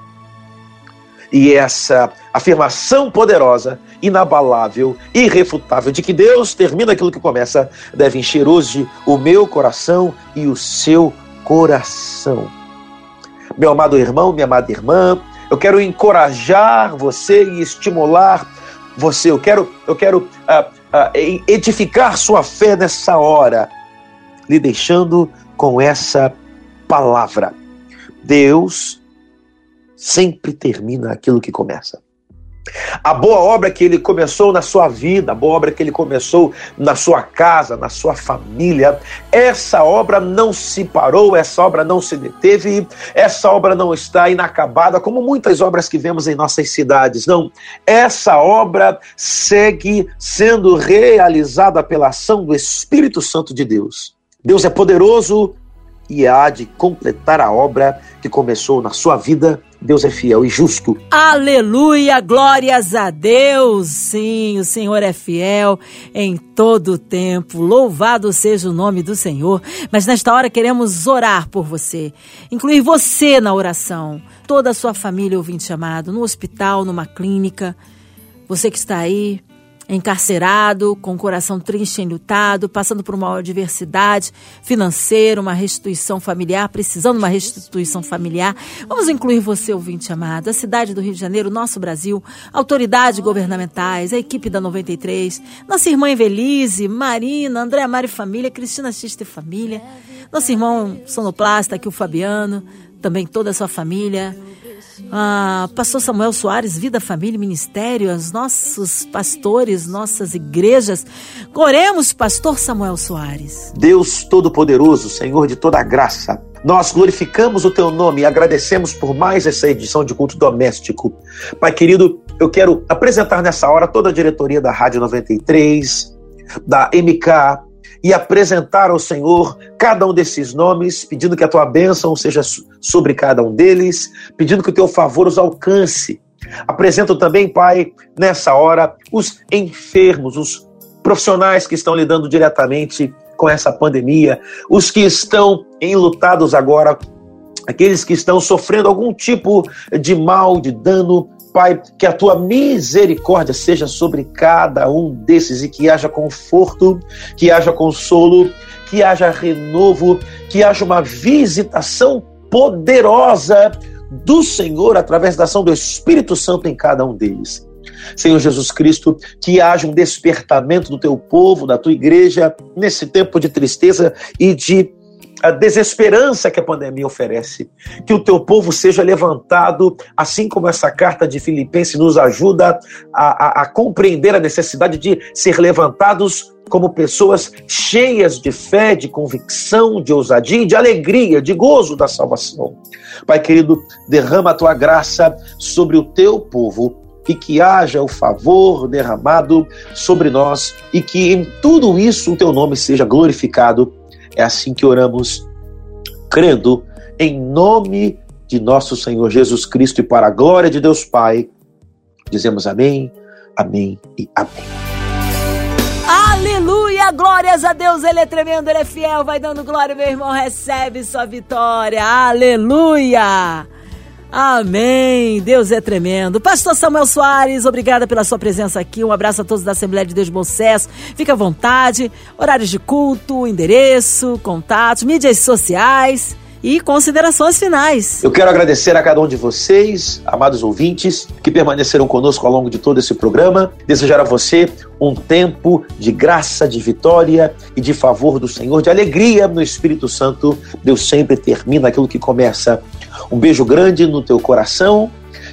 e 1.32 1.54
essa 1.54 2.12
afirmação 2.34 3.10
poderosa, 3.10 3.80
inabalável, 4.02 4.98
irrefutável 5.13 5.89
de 5.89 6.02
que 6.02 6.12
Deus 6.12 6.54
termina 6.54 6.91
aquilo 6.91 7.13
que 7.13 7.19
começa, 7.19 7.69
deve 7.93 8.19
encher 8.19 8.46
hoje 8.46 8.86
o 9.06 9.17
meu 9.17 9.48
coração 9.48 10.13
e 10.36 10.48
o 10.48 10.56
seu 10.58 11.13
coração. 11.46 12.52
Meu 13.58 13.72
amado 13.72 13.98
irmão, 13.98 14.34
minha 14.34 14.43
amada 14.43 14.69
irmã, 14.69 15.17
eu 15.54 15.58
quero 15.58 15.80
encorajar 15.80 16.98
você 16.98 17.44
e 17.44 17.62
estimular 17.62 18.52
você. 18.98 19.30
Eu 19.30 19.39
quero, 19.39 19.72
eu 19.86 19.96
quero 19.96 20.18
uh, 20.18 20.72
uh, 20.72 21.44
edificar 21.48 22.18
sua 22.18 22.42
fé 22.42 22.76
nessa 22.76 23.18
hora, 23.20 23.70
lhe 24.50 24.60
deixando 24.60 25.30
com 25.56 25.80
essa 25.80 26.34
palavra. 26.88 27.54
Deus 28.24 29.00
sempre 29.96 30.54
termina 30.54 31.12
aquilo 31.12 31.39
que 31.39 31.52
começa. 31.52 32.02
A 33.04 33.13
boa 33.13 33.39
obra 33.39 33.69
que 33.69 33.84
ele 33.84 33.99
começou 33.99 34.54
na 34.54 34.62
sua 34.62 34.88
vida, 34.88 35.34
a 35.34 35.36
boa 35.36 35.56
obra 35.56 35.71
que 35.71 35.84
ele 35.84 35.91
começou 35.91 36.54
na 36.78 36.95
sua 36.95 37.21
casa, 37.21 37.76
na 37.76 37.89
sua 37.89 38.15
família, 38.15 38.99
essa 39.32 39.84
obra 39.84 40.19
não 40.19 40.54
se 40.54 40.86
parou, 40.86 41.36
essa 41.36 41.62
obra 41.62 41.84
não 41.84 41.99
se 41.99 42.15
deteve, 42.15 42.88
essa 43.13 43.52
obra 43.52 43.76
não 43.76 43.93
está 43.93 44.30
inacabada, 44.30 44.99
como 44.99 45.21
muitas 45.21 45.60
obras 45.60 45.89
que 45.89 45.97
vemos 45.97 46.28
em 46.28 46.36
nossas 46.36 46.69
cidades. 46.69 47.28
Não, 47.28 47.52
essa 47.86 48.38
obra 48.38 48.97
segue 49.17 50.08
sendo 50.17 50.76
realizada 50.76 51.84
pela 51.84 52.08
ação 52.08 52.45
do 52.45 52.56
Espírito 52.56 53.21
Santo 53.21 53.54
de 53.54 53.65
Deus. 53.65 54.15
Deus 54.43 54.63
é 54.63 54.69
poderoso 54.69 55.56
e 56.10 56.28
há 56.28 56.49
de 56.49 56.65
completar 56.65 57.39
a 57.41 57.52
obra 57.52 58.02
que 58.21 58.30
começou 58.30 58.82
na 58.82 58.91
sua 58.91 59.15
vida. 59.15 59.62
Deus 59.84 60.06
é 60.06 60.10
fiel 60.10 60.46
e 60.46 60.50
justo. 60.50 60.98
Aleluia, 61.12 62.22
glórias 62.22 62.96
a 62.96 63.10
Deus. 63.10 63.89
Sim, 63.89 64.58
o 64.58 64.63
Senhor 64.63 65.04
é 65.04 65.12
fiel 65.12 65.78
em 66.13 66.38
todo 66.38 66.93
o 66.93 66.98
tempo. 66.98 67.62
Louvado 67.62 68.32
seja 68.32 68.69
o 68.69 68.74
nome 68.74 69.04
do 69.04 69.13
Senhor. 69.13 69.62
Mas 69.91 70.06
nesta 70.06 70.34
hora 70.34 70.50
queremos 70.50 71.06
orar 71.06 71.50
por 71.50 71.65
você, 71.65 72.13
incluir 72.50 72.80
você 72.80 73.41
na 73.41 73.54
oração, 73.54 74.22
toda 74.48 74.69
a 74.69 74.74
sua 74.74 74.93
família 74.93 75.38
ouvinte 75.38 75.65
chamado, 75.65 76.13
no 76.13 76.22
hospital, 76.22 76.86
numa 76.86 77.06
clínica. 77.06 77.76
Você 78.48 78.72
que 78.72 78.78
está 78.78 79.00
aí, 79.00 79.41
encarcerado, 79.88 80.96
com 80.96 81.13
o 81.13 81.17
coração 81.17 81.60
triste 81.60 82.00
e 82.00 82.04
enlutado, 82.04 82.69
passando 82.69 83.04
por 83.04 83.13
uma 83.13 83.38
adversidade 83.38 84.32
financeira, 84.62 85.41
uma 85.41 85.54
restituição 85.54 86.19
familiar, 86.19 86.69
precisando 86.69 87.17
de 87.17 87.24
uma 87.24 87.28
restituição 87.28 88.02
familiar. 88.02 88.56
Vamos 88.88 89.10
incluir 89.10 89.39
você, 89.39 89.74
ouvinte 89.74 90.12
amado, 90.12 90.50
a 90.50 90.54
cidade 90.54 90.93
do 90.93 91.02
Rio 91.02 91.13
de 91.13 91.19
Janeiro, 91.19 91.50
nosso 91.50 91.80
Brasil, 91.80 92.24
autoridades 92.52 93.19
governamentais, 93.19 94.13
a 94.13 94.17
equipe 94.17 94.50
da 94.50 94.62
93, 94.62 95.41
nossa 95.67 95.89
irmã 95.89 96.10
Evelise, 96.10 96.88
Marina, 96.88 97.62
Andréa 97.62 97.88
Mari 97.88 98.08
Família, 98.08 98.50
Cristina 98.50 98.91
Xista 98.91 99.24
e 99.24 99.26
Família, 99.26 99.82
nosso 100.32 100.52
irmão 100.52 101.02
sonoplasta 101.06 101.76
aqui, 101.76 101.88
o 101.88 101.91
Fabiano, 101.91 102.63
também 103.02 103.28
toda 103.28 103.50
a 103.50 103.54
sua 103.54 103.67
família, 103.67 104.36
ah, 105.12 105.69
Pastor 105.76 106.02
Samuel 106.02 106.34
Soares, 106.34 106.78
Vida, 106.78 107.00
Família 107.00 107.36
e 107.36 107.39
Ministério, 107.39 108.13
os 108.13 108.32
nossos 108.32 109.06
pastores, 109.06 109.88
nossas 109.88 110.34
igrejas. 110.34 111.06
Oremos, 111.54 112.13
Pastor 112.13 112.60
Samuel 112.60 112.98
Soares. 112.98 113.74
Deus 113.78 114.24
Todo-Poderoso, 114.24 115.10
Senhor 115.10 115.48
de 115.48 115.56
toda 115.56 115.82
graça, 115.84 116.41
nós 116.63 116.91
glorificamos 116.93 117.65
o 117.65 117.72
teu 117.72 117.91
nome 117.91 118.22
e 118.22 118.26
agradecemos 118.26 118.93
por 118.93 119.13
mais 119.13 119.46
essa 119.46 119.67
edição 119.67 120.06
de 120.06 120.13
culto 120.15 120.38
doméstico. 120.38 121.13
Pai 121.60 121.74
querido, 121.74 122.22
eu 122.39 122.50
quero 122.50 122.86
apresentar 122.88 123.41
nessa 123.41 123.69
hora 123.69 123.88
toda 123.88 124.10
a 124.10 124.13
diretoria 124.13 124.62
da 124.62 124.72
Rádio 124.72 125.02
93, 125.02 126.13
da 126.65 126.89
MK, 126.93 127.62
e 128.04 128.13
apresentar 128.13 128.92
ao 128.92 129.00
Senhor 129.00 129.58
cada 129.78 130.06
um 130.06 130.13
desses 130.13 130.54
nomes, 130.54 131.06
pedindo 131.06 131.38
que 131.38 131.44
a 131.44 131.48
tua 131.48 131.66
bênção 131.66 132.16
seja 132.16 132.42
sobre 132.82 133.13
cada 133.13 133.42
um 133.42 133.56
deles, 133.56 134.12
pedindo 134.36 134.62
que 134.62 134.70
o 134.70 134.74
teu 134.74 134.88
favor 134.88 135.26
os 135.26 135.38
alcance. 135.38 136.22
Apresento 136.68 137.16
também, 137.18 137.48
Pai, 137.48 137.94
nessa 138.20 138.54
hora, 138.54 138.94
os 139.12 139.39
enfermos, 139.52 140.36
os 140.36 140.68
profissionais 141.02 141.66
que 141.66 141.76
estão 141.76 141.96
lidando 141.96 142.28
diretamente 142.28 143.13
com 143.38 143.50
essa 143.50 143.72
pandemia, 143.72 144.39
os 144.70 144.92
que 144.92 145.02
estão 145.02 145.66
enlutados 145.82 146.54
agora, 146.54 146.98
aqueles 147.68 148.04
que 148.04 148.13
estão 148.13 148.39
sofrendo 148.39 148.89
algum 148.89 149.13
tipo 149.13 149.63
de 150.00 150.13
mal, 150.13 150.60
de 150.60 150.72
dano 150.72 151.30
Pai, 151.54 151.80
que 151.98 152.06
a 152.06 152.12
tua 152.12 152.39
misericórdia 152.39 153.54
seja 153.54 153.86
sobre 153.86 154.24
cada 154.24 154.89
um 154.89 155.13
desses 155.13 155.62
e 155.62 155.70
que 155.70 155.89
haja 155.89 156.10
conforto, 156.10 157.00
que 157.38 157.52
haja 157.52 157.72
consolo, 157.72 158.50
que 158.89 159.04
haja 159.04 159.30
renovo, 159.30 160.20
que 160.50 160.63
haja 160.63 160.84
uma 160.84 161.02
visitação 161.02 162.22
poderosa 162.50 163.72
do 164.26 164.44
Senhor 164.44 164.98
através 164.98 165.36
da 165.36 165.44
ação 165.44 165.63
do 165.63 165.72
Espírito 165.72 166.36
Santo 166.36 166.68
em 166.68 166.76
cada 166.76 167.06
um 167.06 167.16
deles. 167.16 167.68
Senhor 168.16 168.39
Jesus 168.39 168.72
Cristo, 168.72 169.18
que 169.42 169.62
haja 169.62 169.88
um 169.88 169.94
despertamento 169.94 170.89
do 170.89 171.00
teu 171.00 171.18
povo, 171.18 171.68
da 171.68 171.78
tua 171.78 171.92
igreja, 171.92 172.56
nesse 172.76 173.08
tempo 173.08 173.39
de 173.39 173.50
tristeza 173.50 174.13
e 174.39 174.54
de 174.54 174.94
a 175.43 175.51
desesperança 175.51 176.49
que 176.49 176.60
a 176.60 176.63
pandemia 176.63 177.06
oferece. 177.06 177.69
Que 178.06 178.13
o 178.13 178.23
teu 178.23 178.39
povo 178.39 178.71
seja 178.71 179.03
levantado, 179.03 179.97
assim 180.15 180.47
como 180.47 180.69
essa 180.69 180.89
carta 180.89 181.27
de 181.27 181.38
Filipenses 181.38 181.99
nos 181.99 182.17
ajuda 182.17 182.79
a, 183.13 183.45
a, 183.45 183.62
a 183.63 183.65
compreender 183.65 184.34
a 184.34 184.39
necessidade 184.39 184.97
de 184.97 185.19
ser 185.34 185.60
levantados 185.60 186.53
como 186.69 186.93
pessoas 186.93 187.51
cheias 187.67 188.39
de 188.39 188.53
fé, 188.53 188.95
de 188.95 189.10
convicção, 189.10 190.01
de 190.01 190.13
ousadia, 190.13 190.65
de 190.65 190.77
alegria, 190.77 191.41
de 191.41 191.53
gozo 191.53 191.97
da 191.97 192.08
salvação. 192.08 192.77
Pai 193.27 193.41
querido, 193.41 193.84
derrama 194.08 194.51
a 194.51 194.56
tua 194.56 194.73
graça 194.73 195.36
sobre 195.60 195.97
o 195.97 196.06
teu 196.06 196.39
povo 196.39 197.03
e 197.27 197.36
que 197.36 197.62
haja 197.62 198.01
o 198.01 198.08
favor 198.08 198.88
derramado 198.88 199.67
sobre 199.93 200.29
nós 200.29 200.73
e 200.93 201.01
que 201.01 201.34
em 201.34 201.45
tudo 201.62 201.99
isso 201.99 202.34
o 202.34 202.36
teu 202.38 202.51
nome 202.51 202.75
seja 202.75 203.06
glorificado 203.06 203.93
é 204.36 204.43
assim 204.43 204.74
que 204.74 204.86
oramos, 204.86 205.48
crendo 206.30 206.84
em 207.19 207.39
nome 207.39 208.19
de 208.48 208.60
nosso 208.60 208.96
Senhor 208.96 209.30
Jesus 209.30 209.65
Cristo 209.65 210.02
e 210.02 210.04
para 210.04 210.28
a 210.28 210.32
glória 210.32 210.69
de 210.69 210.80
Deus 210.80 211.04
Pai. 211.04 211.50
Dizemos 212.30 212.67
amém, 212.67 213.12
amém 213.56 214.00
e 214.17 214.30
amém. 214.36 214.84
Aleluia, 216.32 217.12
glórias 217.12 217.63
a 217.63 217.74
Deus, 217.74 218.04
Ele 218.04 218.19
é 218.19 218.26
tremendo, 218.26 218.69
Ele 218.69 218.80
é 218.80 218.86
fiel, 218.86 219.24
vai 219.24 219.39
dando 219.39 219.63
glória, 219.63 219.96
meu 219.96 220.08
irmão, 220.08 220.32
recebe 220.32 221.04
sua 221.04 221.26
vitória, 221.26 222.04
aleluia. 222.04 223.67
Amém. 224.36 225.39
Deus 225.41 225.72
é 225.72 225.80
tremendo. 225.80 226.41
Pastor 226.41 226.76
Samuel 226.76 227.06
Soares, 227.06 227.65
obrigada 227.65 228.08
pela 228.08 228.24
sua 228.24 228.39
presença 228.39 228.80
aqui. 228.80 229.04
Um 229.04 229.12
abraço 229.12 229.43
a 229.43 229.46
todos 229.46 229.63
da 229.63 229.74
Assembleia 229.74 230.08
de 230.08 230.15
Deus 230.15 230.26
de 230.26 230.34
Bom 230.34 230.43
Sucesso. 230.43 230.89
Fica 231.15 231.34
à 231.34 231.36
vontade. 231.36 232.12
Horários 232.36 232.72
de 232.72 232.80
culto, 232.80 233.46
endereço, 233.46 234.39
contatos, 234.41 235.04
mídias 235.04 235.38
sociais 235.38 236.36
e 236.63 236.80
considerações 236.80 237.60
finais. 237.60 238.23
Eu 238.23 238.32
quero 238.32 238.49
agradecer 238.49 238.95
a 238.95 239.04
cada 239.04 239.19
um 239.19 239.28
de 239.28 239.36
vocês, 239.36 240.21
amados 240.26 240.63
ouvintes, 240.63 241.28
que 241.43 241.52
permaneceram 241.52 242.08
conosco 242.08 242.47
ao 242.47 242.54
longo 242.54 242.69
de 242.69 242.78
todo 242.78 242.99
esse 242.99 243.13
programa. 243.13 243.73
Desejar 243.86 244.21
a 244.21 244.23
você 244.23 244.69
um 244.99 245.13
tempo 245.13 245.86
de 245.99 246.12
graça, 246.12 246.65
de 246.65 246.80
vitória 246.80 247.54
e 247.76 247.82
de 247.82 247.93
favor 247.93 248.39
do 248.39 248.47
Senhor, 248.47 248.82
de 248.82 248.89
alegria 248.89 249.47
no 249.47 249.62
Espírito 249.62 250.08
Santo. 250.08 250.58
Deus 250.82 251.08
sempre 251.08 251.36
termina 251.36 251.89
aquilo 251.89 252.08
que 252.08 252.17
começa. 252.17 252.82
Um 253.30 253.38
beijo 253.38 253.65
grande 253.65 254.08
no 254.08 254.21
teu 254.21 254.39
coração. 254.39 255.12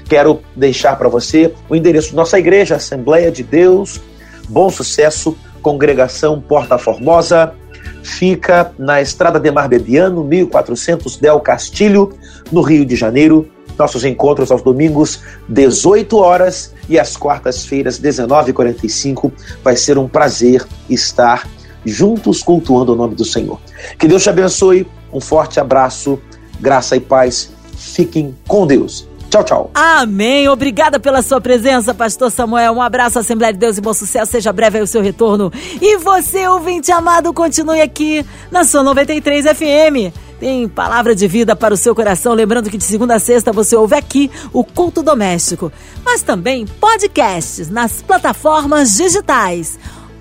Quero 0.08 0.40
deixar 0.54 0.96
para 0.96 1.08
você 1.08 1.52
o 1.68 1.74
endereço 1.74 2.10
da 2.10 2.16
nossa 2.16 2.38
igreja, 2.38 2.76
Assembleia 2.76 3.30
de 3.30 3.42
Deus, 3.42 4.00
Bom 4.48 4.70
Sucesso, 4.70 5.36
Congregação 5.60 6.40
Porta 6.40 6.78
Formosa, 6.78 7.52
fica 8.10 8.72
na 8.78 9.00
Estrada 9.00 9.38
de 9.38 9.50
Mar 9.50 9.68
Bebiano, 9.68 10.24
1400 10.24 11.16
Del 11.16 11.40
Castilho, 11.40 12.12
no 12.50 12.60
Rio 12.60 12.84
de 12.84 12.96
Janeiro. 12.96 13.48
Nossos 13.78 14.04
encontros 14.04 14.50
aos 14.50 14.60
domingos, 14.60 15.20
18 15.48 16.18
horas 16.18 16.74
e 16.88 16.98
às 16.98 17.16
quartas-feiras, 17.16 17.98
19h45. 17.98 19.32
Vai 19.64 19.76
ser 19.76 19.96
um 19.96 20.06
prazer 20.06 20.66
estar 20.88 21.48
juntos 21.84 22.42
cultuando 22.42 22.92
o 22.92 22.96
nome 22.96 23.14
do 23.14 23.24
Senhor. 23.24 23.58
Que 23.98 24.06
Deus 24.06 24.22
te 24.22 24.28
abençoe. 24.28 24.86
Um 25.12 25.20
forte 25.20 25.58
abraço, 25.58 26.20
graça 26.60 26.96
e 26.96 27.00
paz. 27.00 27.50
Fiquem 27.76 28.36
com 28.46 28.66
Deus. 28.66 29.09
Tchau, 29.30 29.44
tchau. 29.44 29.70
Amém. 29.72 30.48
Obrigada 30.48 30.98
pela 30.98 31.22
sua 31.22 31.40
presença, 31.40 31.94
Pastor 31.94 32.32
Samuel. 32.32 32.72
Um 32.72 32.82
abraço, 32.82 33.16
Assembleia 33.20 33.52
de 33.52 33.60
Deus 33.60 33.78
e 33.78 33.80
bom 33.80 33.94
sucesso. 33.94 34.32
Seja 34.32 34.52
breve 34.52 34.78
aí 34.78 34.84
o 34.84 34.88
seu 34.88 35.00
retorno. 35.00 35.52
E 35.80 35.98
você, 35.98 36.48
ouvinte 36.48 36.90
amado, 36.90 37.32
continue 37.32 37.80
aqui 37.80 38.26
na 38.50 38.64
sua 38.64 38.82
93 38.82 39.46
FM. 39.56 40.12
Tem 40.40 40.68
palavra 40.68 41.14
de 41.14 41.28
vida 41.28 41.54
para 41.54 41.74
o 41.74 41.76
seu 41.76 41.94
coração. 41.94 42.34
Lembrando 42.34 42.68
que 42.68 42.76
de 42.76 42.82
segunda 42.82 43.14
a 43.14 43.20
sexta 43.20 43.52
você 43.52 43.76
ouve 43.76 43.94
aqui 43.94 44.28
o 44.52 44.64
Culto 44.64 45.00
Doméstico, 45.00 45.70
mas 46.04 46.22
também 46.22 46.66
podcasts 46.66 47.70
nas 47.70 48.02
plataformas 48.02 48.94
digitais. 48.94 49.78